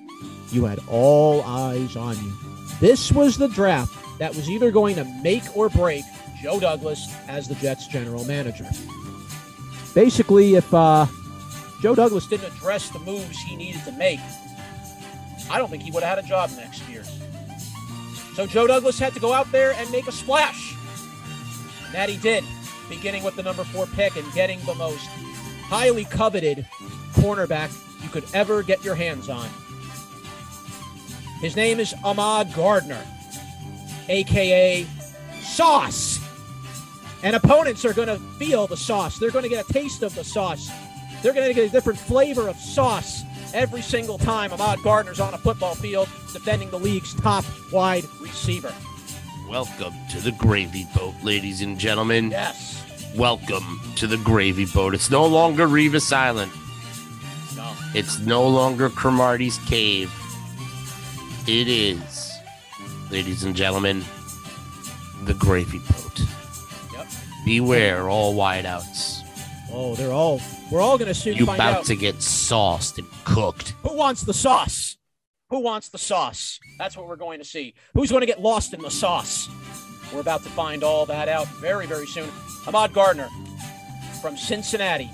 you 0.50 0.66
had 0.66 0.78
all 0.90 1.42
eyes 1.42 1.96
on 1.96 2.16
you. 2.22 2.32
This 2.80 3.10
was 3.10 3.38
the 3.38 3.48
draft 3.48 4.18
that 4.18 4.34
was 4.34 4.50
either 4.50 4.70
going 4.70 4.96
to 4.96 5.04
make 5.22 5.56
or 5.56 5.70
break 5.70 6.04
Joe 6.40 6.60
Douglas 6.60 7.14
as 7.28 7.48
the 7.48 7.54
Jets 7.56 7.86
general 7.86 8.24
manager. 8.24 8.66
Basically, 9.94 10.54
if 10.54 10.72
uh, 10.72 11.06
Joe 11.82 11.94
Douglas 11.94 12.26
didn't 12.26 12.52
address 12.54 12.90
the 12.90 12.98
moves 13.00 13.38
he 13.38 13.56
needed 13.56 13.82
to 13.84 13.92
make, 13.92 14.20
I 15.50 15.58
don't 15.58 15.70
think 15.70 15.82
he 15.82 15.90
would 15.90 16.02
have 16.02 16.16
had 16.16 16.24
a 16.24 16.28
job 16.28 16.50
next 16.56 16.88
year. 16.88 17.02
So 18.34 18.46
Joe 18.46 18.66
Douglas 18.66 18.98
had 18.98 19.14
to 19.14 19.20
go 19.20 19.32
out 19.32 19.50
there 19.50 19.72
and 19.72 19.90
make 19.90 20.06
a 20.06 20.12
splash. 20.12 20.76
And 21.86 21.94
that 21.94 22.08
he 22.08 22.16
did, 22.18 22.44
beginning 22.88 23.24
with 23.24 23.34
the 23.34 23.42
number 23.42 23.64
four 23.64 23.86
pick 23.86 24.16
and 24.16 24.32
getting 24.32 24.60
the 24.64 24.74
most 24.74 25.06
highly 25.66 26.04
coveted 26.04 26.66
cornerback 27.14 27.72
you 28.02 28.08
could 28.08 28.24
ever 28.34 28.62
get 28.62 28.84
your 28.84 28.94
hands 28.94 29.28
on. 29.28 29.48
His 31.40 31.56
name 31.56 31.80
is 31.80 31.94
Ahmad 32.04 32.52
Gardner, 32.54 33.04
aka 34.08 34.86
Sauce. 35.42 36.17
And 37.22 37.34
opponents 37.34 37.84
are 37.84 37.92
going 37.92 38.08
to 38.08 38.18
feel 38.38 38.66
the 38.66 38.76
sauce. 38.76 39.18
They're 39.18 39.30
going 39.30 39.42
to 39.42 39.48
get 39.48 39.68
a 39.68 39.72
taste 39.72 40.02
of 40.02 40.14
the 40.14 40.22
sauce. 40.22 40.70
They're 41.22 41.32
going 41.32 41.48
to 41.48 41.54
get 41.54 41.68
a 41.68 41.70
different 41.70 41.98
flavor 41.98 42.48
of 42.48 42.56
sauce 42.56 43.24
every 43.52 43.82
single 43.82 44.18
time 44.18 44.52
Ahmad 44.52 44.82
Gardner's 44.82 45.20
on 45.20 45.34
a 45.34 45.38
football 45.38 45.74
field 45.74 46.08
defending 46.32 46.70
the 46.70 46.78
league's 46.78 47.14
top 47.14 47.44
wide 47.72 48.04
receiver. 48.20 48.72
Welcome 49.48 49.94
to 50.10 50.20
the 50.20 50.32
gravy 50.32 50.86
boat, 50.94 51.14
ladies 51.22 51.62
and 51.62 51.78
gentlemen. 51.78 52.30
Yes. 52.30 52.84
Welcome 53.16 53.80
to 53.96 54.06
the 54.06 54.18
gravy 54.18 54.66
boat. 54.66 54.94
It's 54.94 55.10
no 55.10 55.26
longer 55.26 55.66
Revis 55.66 56.12
Island. 56.12 56.52
No. 57.56 57.72
It's 57.94 58.18
no 58.20 58.46
longer 58.46 58.90
Cromartie's 58.90 59.58
Cave. 59.66 60.12
It 61.48 61.66
is, 61.66 62.30
ladies 63.10 63.42
and 63.42 63.56
gentlemen, 63.56 64.04
the 65.24 65.34
gravy 65.34 65.78
boat. 65.78 66.07
Beware 67.44 68.08
all 68.08 68.34
wideouts. 68.34 69.22
Oh, 69.72 69.94
they're 69.94 70.12
all. 70.12 70.40
We're 70.70 70.80
all 70.80 70.98
gonna 70.98 71.14
soon 71.14 71.36
you 71.36 71.46
find 71.46 71.56
about 71.56 71.78
out. 71.78 71.84
to 71.86 71.96
get 71.96 72.22
sauced 72.22 72.98
and 72.98 73.06
cooked. 73.24 73.74
Who 73.82 73.94
wants 73.94 74.22
the 74.22 74.34
sauce? 74.34 74.96
Who 75.50 75.60
wants 75.60 75.88
the 75.88 75.98
sauce? 75.98 76.60
That's 76.78 76.96
what 76.96 77.08
we're 77.08 77.16
going 77.16 77.38
to 77.38 77.44
see. 77.44 77.74
Who's 77.94 78.10
going 78.10 78.20
to 78.20 78.26
get 78.26 78.40
lost 78.40 78.74
in 78.74 78.82
the 78.82 78.90
sauce? 78.90 79.48
We're 80.12 80.20
about 80.20 80.42
to 80.42 80.50
find 80.50 80.84
all 80.84 81.06
that 81.06 81.28
out 81.28 81.46
very, 81.60 81.86
very 81.86 82.06
soon. 82.06 82.28
Ahmad 82.66 82.92
Gardner 82.92 83.28
from 84.20 84.36
Cincinnati, 84.36 85.10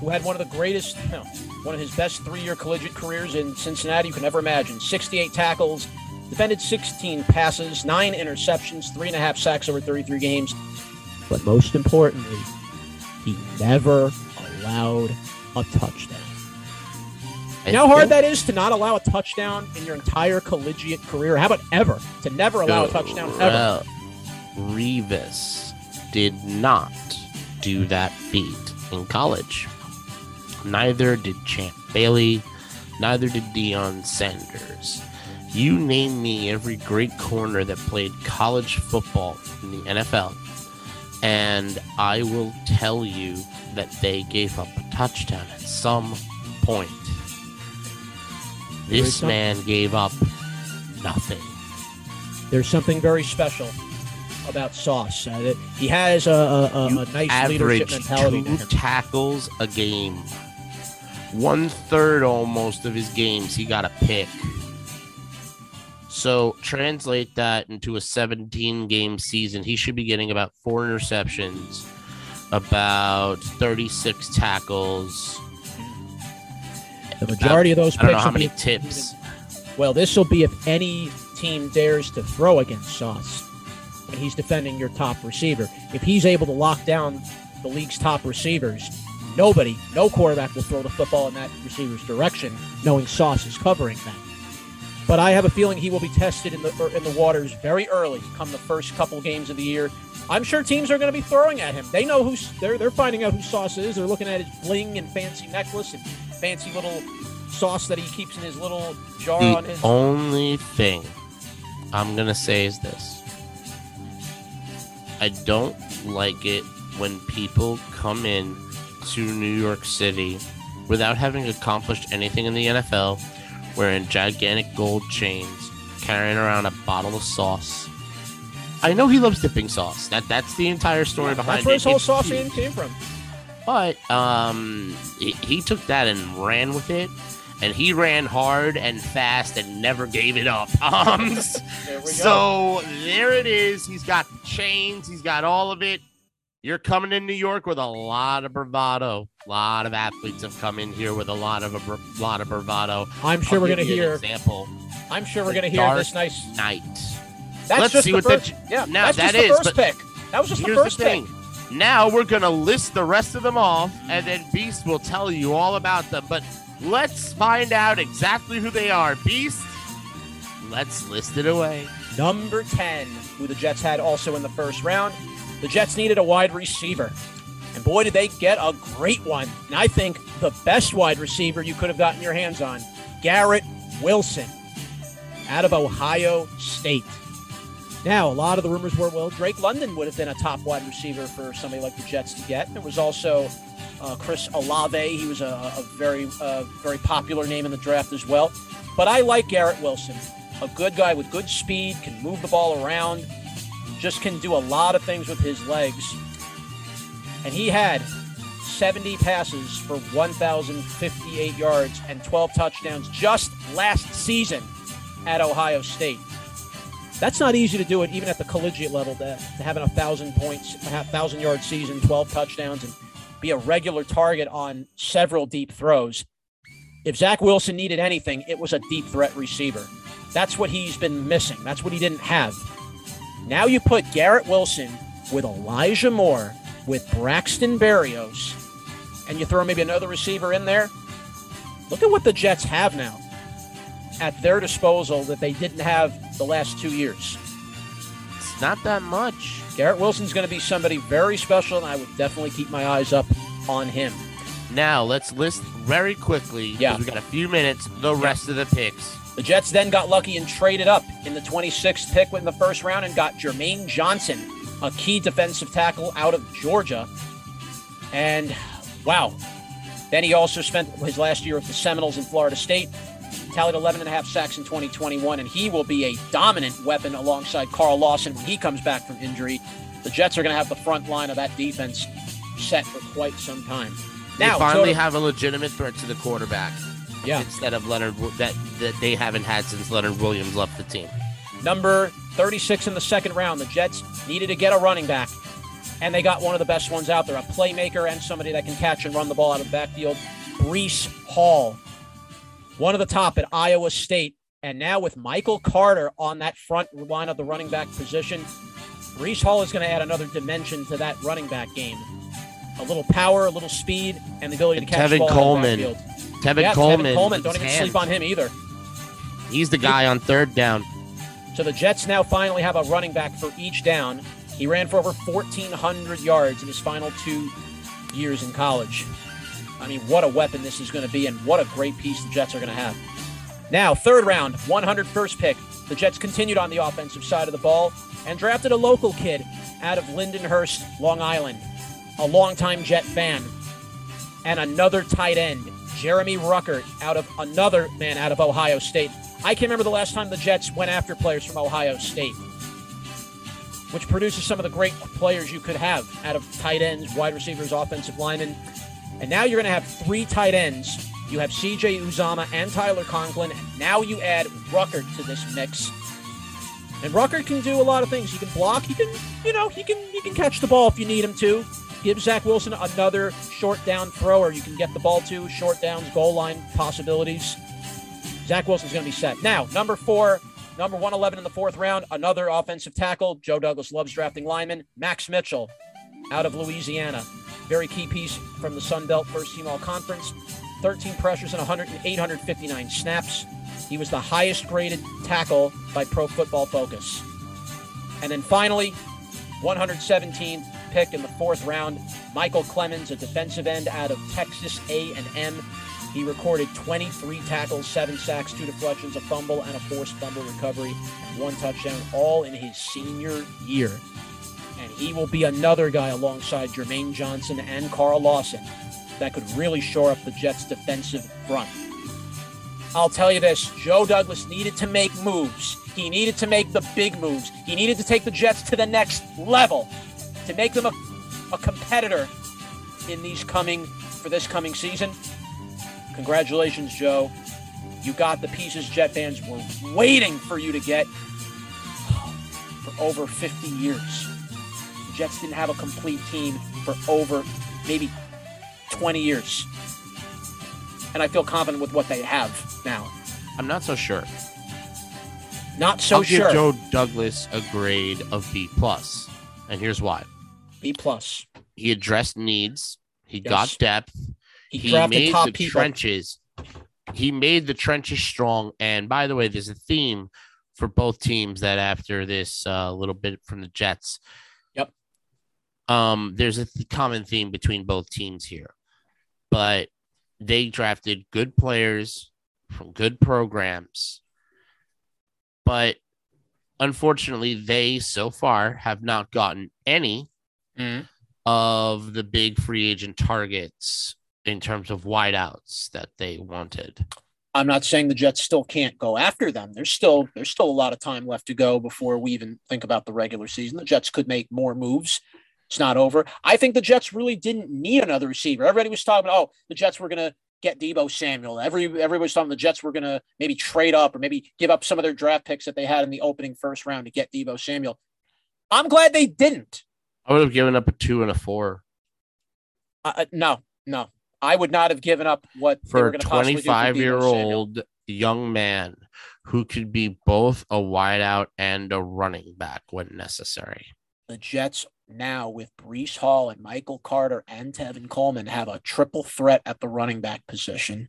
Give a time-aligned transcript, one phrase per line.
[0.00, 1.22] who had one of the greatest, know,
[1.62, 4.80] one of his best three-year collegiate careers in Cincinnati you can ever imagine.
[4.80, 5.86] 68 tackles,
[6.30, 10.52] defended 16 passes, nine interceptions, three and a half sacks over 33 games.
[11.28, 12.38] But most importantly,
[13.24, 14.10] he never
[14.60, 15.10] allowed
[15.56, 16.18] a touchdown.
[17.66, 21.02] You know how hard that is to not allow a touchdown in your entire collegiate
[21.02, 21.36] career?
[21.36, 21.98] How about ever?
[22.22, 23.84] To never allow a touchdown ever?
[24.56, 25.72] Revis
[26.12, 26.92] did not
[27.60, 29.68] do that feat in college.
[30.64, 32.42] Neither did Champ Bailey,
[33.00, 35.02] neither did Deion Sanders.
[35.52, 40.34] You name me every great corner that played college football in the NFL,
[41.22, 43.36] and I will tell you
[43.74, 46.14] that they gave up a touchdown at some
[46.62, 46.90] point.
[48.88, 50.12] This man gave up
[51.02, 51.38] nothing.
[52.50, 53.68] There's something very special
[54.48, 55.26] about Sauce.
[55.26, 58.42] Uh, he has a, a, a, nice leadership mentality.
[58.44, 60.16] Two tackles a game.
[61.32, 64.28] One third almost of his games, he got a pick.
[66.18, 69.62] So translate that into a 17 game season.
[69.62, 71.86] He should be getting about four interceptions,
[72.50, 75.38] about 36 tackles.
[77.20, 78.02] The majority about, of those picks.
[78.02, 79.14] I don't know how many tips.
[79.76, 83.42] Well, this will be if any team dares to throw against Sauce
[84.08, 85.68] when he's defending your top receiver.
[85.94, 87.22] If he's able to lock down
[87.62, 88.82] the league's top receivers,
[89.36, 93.98] nobody, no quarterback will throw the football in that receiver's direction, knowing Sauce is covering
[94.04, 94.27] that.
[95.08, 97.88] But I have a feeling he will be tested in the in the waters very
[97.88, 99.90] early, come the first couple games of the year.
[100.30, 101.86] I'm sure teams are going to be throwing at him.
[101.90, 103.96] They know who's they're they're finding out who Sauce is.
[103.96, 107.00] They're looking at his bling and fancy necklace and fancy little
[107.48, 109.80] sauce that he keeps in his little jar The on his.
[109.82, 111.02] only thing
[111.94, 113.22] I'm gonna say is this:
[115.22, 115.74] I don't
[116.04, 116.62] like it
[116.98, 118.54] when people come in
[119.12, 120.38] to New York City
[120.88, 123.18] without having accomplished anything in the NFL,
[123.78, 125.70] wearing gigantic gold chains,
[126.02, 127.88] carrying around a bottle of sauce.
[128.82, 130.08] I know he loves dipping sauce.
[130.08, 131.76] That that's the entire story behind That's where it.
[131.76, 132.90] his whole It's sauce came from.
[133.64, 137.10] But um, he, he took that and ran with it,
[137.60, 140.68] and he ran hard and fast and never gave it up.
[140.82, 142.06] Um, There we go.
[142.06, 143.86] so there it is.
[143.86, 145.06] He's got chains.
[145.08, 146.00] He's got all of it.
[146.62, 149.28] You're coming in New York with a lot of bravado.
[149.46, 152.48] A lot of athletes have come in here with a lot of a lot of
[152.48, 153.06] bravado.
[153.22, 154.14] I'm sure I'll we're gonna you an hear.
[154.14, 154.68] example
[155.10, 156.44] I'm sure we're going to hear this nice.
[156.56, 156.82] night.
[157.66, 158.46] That's Let's just see the what the first.
[158.46, 159.94] J- yeah, Now, that's just that the first pick.
[160.32, 161.26] That was just Here's the first the thing.
[161.26, 161.70] pick.
[161.72, 165.54] Now we're gonna list the rest of them off, and then Beast will tell you
[165.54, 166.24] all about them.
[166.28, 166.42] But
[166.80, 169.14] let's find out exactly who they are.
[169.24, 169.64] Beast,
[170.70, 171.86] let's list it away.
[172.18, 175.14] Number 10, who the Jets had also in the first round.
[175.60, 177.12] The Jets needed a wide receiver.
[177.74, 179.48] And boy, did they get a great one.
[179.66, 182.80] And I think the best wide receiver you could have gotten your hands on
[183.22, 183.64] Garrett
[184.02, 184.46] Wilson
[185.48, 187.04] out of Ohio State.
[188.04, 190.60] Now, a lot of the rumors were, well, Drake London would have been a top
[190.60, 192.72] wide receiver for somebody like the Jets to get.
[192.72, 193.48] There was also
[194.00, 195.16] uh, Chris Olave.
[195.16, 198.52] He was a, a very, uh, very popular name in the draft as well.
[198.96, 200.16] But I like Garrett Wilson,
[200.62, 203.26] a good guy with good speed, can move the ball around,
[203.98, 206.14] just can do a lot of things with his legs.
[207.44, 208.02] And he had
[208.62, 214.62] 70 passes for 1,058 yards and 12 touchdowns just last season
[215.26, 216.18] at Ohio State.
[217.20, 219.88] That's not easy to do it even at the collegiate level to, to have a
[219.88, 222.92] thousand points, a thousand yard season, 12 touchdowns, and
[223.40, 226.24] be a regular target on several deep throws.
[227.04, 229.86] If Zach Wilson needed anything, it was a deep threat receiver.
[230.32, 231.56] That's what he's been missing.
[231.64, 232.54] That's what he didn't have.
[233.48, 234.90] Now you put Garrett Wilson
[235.32, 236.54] with Elijah Moore,
[236.86, 238.54] with Braxton Berrios,
[239.28, 240.88] and you throw maybe another receiver in there.
[241.90, 243.18] Look at what the Jets have now
[244.20, 247.38] at their disposal that they didn't have the last two years.
[248.36, 249.62] It's not that much.
[249.76, 253.12] Garrett Wilson's going to be somebody very special, and I would definitely keep my eyes
[253.12, 253.26] up
[253.68, 254.12] on him.
[254.72, 256.68] Now let's list very quickly.
[256.78, 256.98] Yeah.
[256.98, 257.88] we got a few minutes.
[258.00, 259.17] The rest of the picks.
[259.38, 262.82] The Jets then got lucky and traded up in the 26th pick in the first
[262.82, 264.36] round and got Jermaine Johnson,
[264.82, 267.08] a key defensive tackle out of Georgia.
[268.12, 268.52] And
[269.04, 269.32] wow.
[270.10, 272.88] Then he also spent his last year with the Seminoles in Florida State,
[273.54, 277.14] tallied 11 and a half sacks in 2021, and he will be a dominant weapon
[277.14, 279.60] alongside Carl Lawson when he comes back from injury.
[280.02, 282.08] The Jets are going to have the front line of that defense
[282.58, 283.94] set for quite some time.
[284.36, 286.72] They Now, finally total- have a legitimate threat to the quarterback.
[287.28, 287.40] Yeah.
[287.40, 291.08] Instead of Leonard that that they haven't had since Leonard Williams left the team.
[291.62, 295.28] Number 36 in the second round, the Jets needed to get a running back,
[296.00, 298.64] and they got one of the best ones out there a playmaker and somebody that
[298.64, 300.16] can catch and run the ball out of the backfield.
[300.56, 301.76] Breece Hall,
[302.78, 304.34] one of the top at Iowa State.
[304.62, 308.40] And now with Michael Carter on that front line of the running back position,
[309.16, 311.96] Breece Hall is going to add another dimension to that running back game.
[312.80, 315.96] A little power, a little speed, and the ability to catch ball Coleman.
[316.46, 316.66] Out of the backfield.
[316.66, 317.06] Tevin yeah, Coleman.
[317.06, 317.42] Tevin Coleman.
[317.42, 317.78] Don't even hands.
[317.80, 318.50] sleep on him either.
[319.50, 320.84] He's the guy on third down.
[321.54, 324.20] So the Jets now finally have a running back for each down.
[324.56, 327.48] He ran for over 1,400 yards in his final two
[328.14, 329.06] years in college.
[329.80, 332.22] I mean, what a weapon this is going to be, and what a great piece
[332.22, 332.96] the Jets are going to have.
[333.70, 335.56] Now, third round, 101st pick.
[335.88, 337.92] The Jets continued on the offensive side of the ball
[338.26, 339.44] and drafted a local kid
[339.82, 341.58] out of Lindenhurst, Long Island,
[342.18, 343.42] a longtime Jet fan,
[344.44, 345.64] and another tight end,
[345.98, 349.10] Jeremy Ruckert out of another man out of Ohio State.
[349.44, 352.34] I can remember the last time the Jets went after players from Ohio State,
[353.90, 357.34] which produces some of the great players you could have out of tight ends, wide
[357.34, 358.54] receivers, offensive linemen.
[359.20, 361.10] And now you're going to have three tight ends.
[361.30, 363.50] You have CJ Uzomah and Tyler Conklin.
[363.50, 365.90] And now you add Ruckert to this mix.
[367.02, 368.30] And Rucker can do a lot of things.
[368.30, 368.84] He can block.
[368.84, 369.08] He can,
[369.44, 371.64] you know, he can he can catch the ball if you need him to.
[372.02, 375.48] Give Zach Wilson another short down thrower you can get the ball to.
[375.48, 377.56] Short downs, goal line possibilities.
[378.46, 379.42] Zach Wilson's going to be set.
[379.42, 380.40] Now, number four,
[380.78, 383.36] number 111 in the fourth round, another offensive tackle.
[383.36, 384.84] Joe Douglas loves drafting linemen.
[384.96, 385.68] Max Mitchell
[386.30, 387.22] out of Louisiana.
[387.68, 390.32] Very key piece from the Sun Belt First Team All Conference.
[390.82, 393.44] 13 pressures and 100 859 snaps.
[393.88, 397.22] He was the highest graded tackle by Pro Football Focus.
[398.22, 398.92] And then finally,
[399.62, 402.00] 117th pick in the fourth round,
[402.34, 405.62] Michael Clemons, a defensive end out of Texas A&M.
[406.12, 410.92] He recorded 23 tackles, seven sacks, two deflections, a fumble, and a forced fumble recovery,
[411.36, 413.90] one touchdown, all in his senior year.
[414.80, 418.60] And he will be another guy alongside Jermaine Johnson and Carl Lawson
[419.18, 421.68] that could really shore up the Jets' defensive front.
[422.94, 425.76] I'll tell you this Joe Douglas needed to make moves.
[425.94, 427.50] He needed to make the big moves.
[427.66, 429.88] He needed to take the Jets to the next level
[430.48, 430.92] to make them a,
[431.52, 432.26] a competitor
[433.08, 435.10] in these coming for this coming season.
[436.14, 437.30] Congratulations, Joe.
[438.02, 439.62] You got the pieces Jet fans were
[439.94, 441.06] waiting for you to get
[442.82, 444.26] for over 50 years.
[445.10, 447.44] The Jets didn't have a complete team for over
[447.86, 448.10] maybe
[448.90, 449.66] 20 years.
[451.14, 452.50] And I feel confident with what they have
[452.84, 453.10] now.
[453.58, 454.24] I'm not so sure.
[455.78, 456.38] Not so I'll sure.
[456.38, 459.28] give Joe Douglas a grade of B plus,
[459.68, 460.24] and here's why:
[460.80, 461.46] B plus.
[461.76, 463.48] he addressed needs, he Yes.
[463.50, 464.14] got depth,
[464.70, 465.80] He, he made top the people.
[465.80, 466.38] trenches.
[467.14, 468.72] He made the trenches strong.
[468.78, 470.28] And by the way, there's a theme
[470.74, 474.20] for both teams that after this uh, little bit from the Jets.
[474.74, 474.92] Yep.
[475.88, 478.74] Um, there's a th- common theme between both teams here,
[479.50, 479.88] but
[480.38, 482.30] they drafted good players
[482.70, 484.20] from good programs,
[485.64, 485.96] but
[486.78, 490.28] unfortunately, they so far have not gotten any
[490.78, 491.08] Mhm.
[491.46, 497.06] of the big free agent targets in terms of wideouts that they wanted.
[497.54, 499.72] I'm not saying the Jets still can't go after them.
[499.72, 502.84] There's still there's still a lot of time left to go before we even think
[502.84, 503.78] about the regular season.
[503.78, 505.20] The Jets could make more moves.
[505.68, 506.24] It's not over.
[506.44, 508.64] I think the Jets really didn't need another receiver.
[508.64, 511.60] Everybody was talking about, oh, the Jets were going to get Deebo Samuel.
[511.60, 514.70] Every everybody was talking the Jets were going to maybe trade up or maybe give
[514.70, 517.10] up some of their draft picks that they had in the opening first round to
[517.10, 517.98] get Deebo Samuel.
[518.70, 519.84] I'm glad they didn't.
[520.28, 521.82] I would have given up a two and a four
[523.04, 524.10] Uh, uh, no, no,
[524.42, 526.96] I would not have given up what for a going to possibly do for 25
[526.96, 528.96] year old young man
[529.44, 533.86] who could be both a wideout and a running back when necessary.
[534.28, 539.22] the Jets now with Breece Hall and Michael Carter and Tevin Coleman have a triple
[539.22, 541.08] threat at the running back position.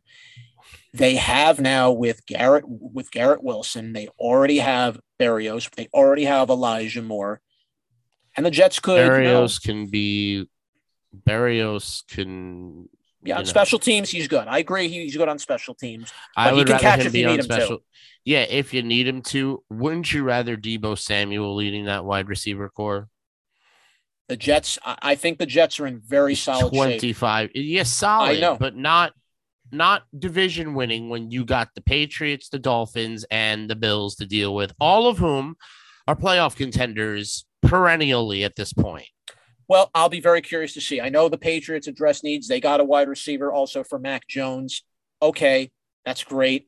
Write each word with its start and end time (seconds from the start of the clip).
They 0.94 1.16
have 1.16 1.60
now 1.60 1.90
with 1.90 2.24
Garrett 2.26 2.64
with 2.66 3.10
Garrett 3.10 3.42
Wilson. 3.42 3.92
They 3.92 4.08
already 4.18 4.58
have 4.58 5.00
Berrios. 5.20 5.70
They 5.74 5.88
already 5.92 6.24
have 6.24 6.48
Elijah 6.48 7.02
Moore, 7.02 7.40
and 8.36 8.46
the 8.46 8.50
Jets 8.50 8.78
could. 8.78 8.98
you 8.98 9.24
know, 9.24 9.44
Berrios 9.44 9.62
can 9.62 9.86
be 9.86 10.48
Berrios 11.26 12.06
can 12.08 12.88
yeah, 13.22 13.36
on 13.36 13.42
know. 13.42 13.48
special 13.48 13.78
teams 13.78 14.10
he's 14.10 14.28
good. 14.28 14.46
I 14.48 14.58
agree. 14.58 14.88
He's 14.88 15.16
good 15.16 15.28
on 15.28 15.38
special 15.38 15.74
teams. 15.74 16.12
I 16.36 16.52
would 16.52 16.66
can 16.66 16.74
rather 16.74 16.82
catch 16.82 17.00
him 17.00 17.06
if 17.06 17.12
be 17.12 17.20
you 17.20 17.26
on 17.26 17.32
need 17.32 17.40
him 17.40 17.48
to. 17.48 17.54
special. 17.54 17.78
Yeah, 18.24 18.42
if 18.42 18.72
you 18.74 18.82
need 18.82 19.08
him 19.08 19.22
to, 19.22 19.62
wouldn't 19.70 20.12
you 20.12 20.24
rather 20.24 20.56
Deebo 20.56 20.98
Samuel 20.98 21.54
leading 21.54 21.86
that 21.86 22.04
wide 22.04 22.28
receiver 22.28 22.68
core? 22.68 23.08
The 24.28 24.36
Jets. 24.36 24.78
I, 24.84 25.16
think 25.16 25.38
the 25.38 25.46
Jets 25.46 25.80
are 25.80 25.86
in 25.86 26.00
very 26.00 26.34
solid 26.34 26.72
shape. 26.72 27.00
25. 27.00 27.50
Yes, 27.54 27.90
solid, 27.90 28.36
I 28.36 28.40
know. 28.40 28.56
but 28.56 28.76
not 28.76 29.12
not 29.72 30.02
division 30.16 30.74
winning 30.74 31.08
when 31.08 31.30
you 31.30 31.44
got 31.44 31.68
the 31.74 31.80
Patriots, 31.80 32.48
the 32.48 32.58
Dolphins, 32.58 33.24
and 33.30 33.68
the 33.68 33.76
Bills 33.76 34.16
to 34.16 34.26
deal 34.26 34.54
with, 34.54 34.72
all 34.80 35.08
of 35.08 35.18
whom 35.18 35.56
are 36.06 36.16
playoff 36.16 36.56
contenders 36.56 37.44
perennially 37.62 38.44
at 38.44 38.56
this 38.56 38.72
point. 38.72 39.06
Well, 39.68 39.90
I'll 39.94 40.08
be 40.08 40.20
very 40.20 40.42
curious 40.42 40.74
to 40.74 40.80
see. 40.80 41.00
I 41.00 41.10
know 41.10 41.28
the 41.28 41.38
Patriots 41.38 41.86
address 41.86 42.24
needs. 42.24 42.48
They 42.48 42.60
got 42.60 42.80
a 42.80 42.84
wide 42.84 43.08
receiver 43.08 43.52
also 43.52 43.84
for 43.84 43.98
Mac 43.98 44.26
Jones. 44.26 44.82
Okay, 45.22 45.70
that's 46.04 46.24
great. 46.24 46.66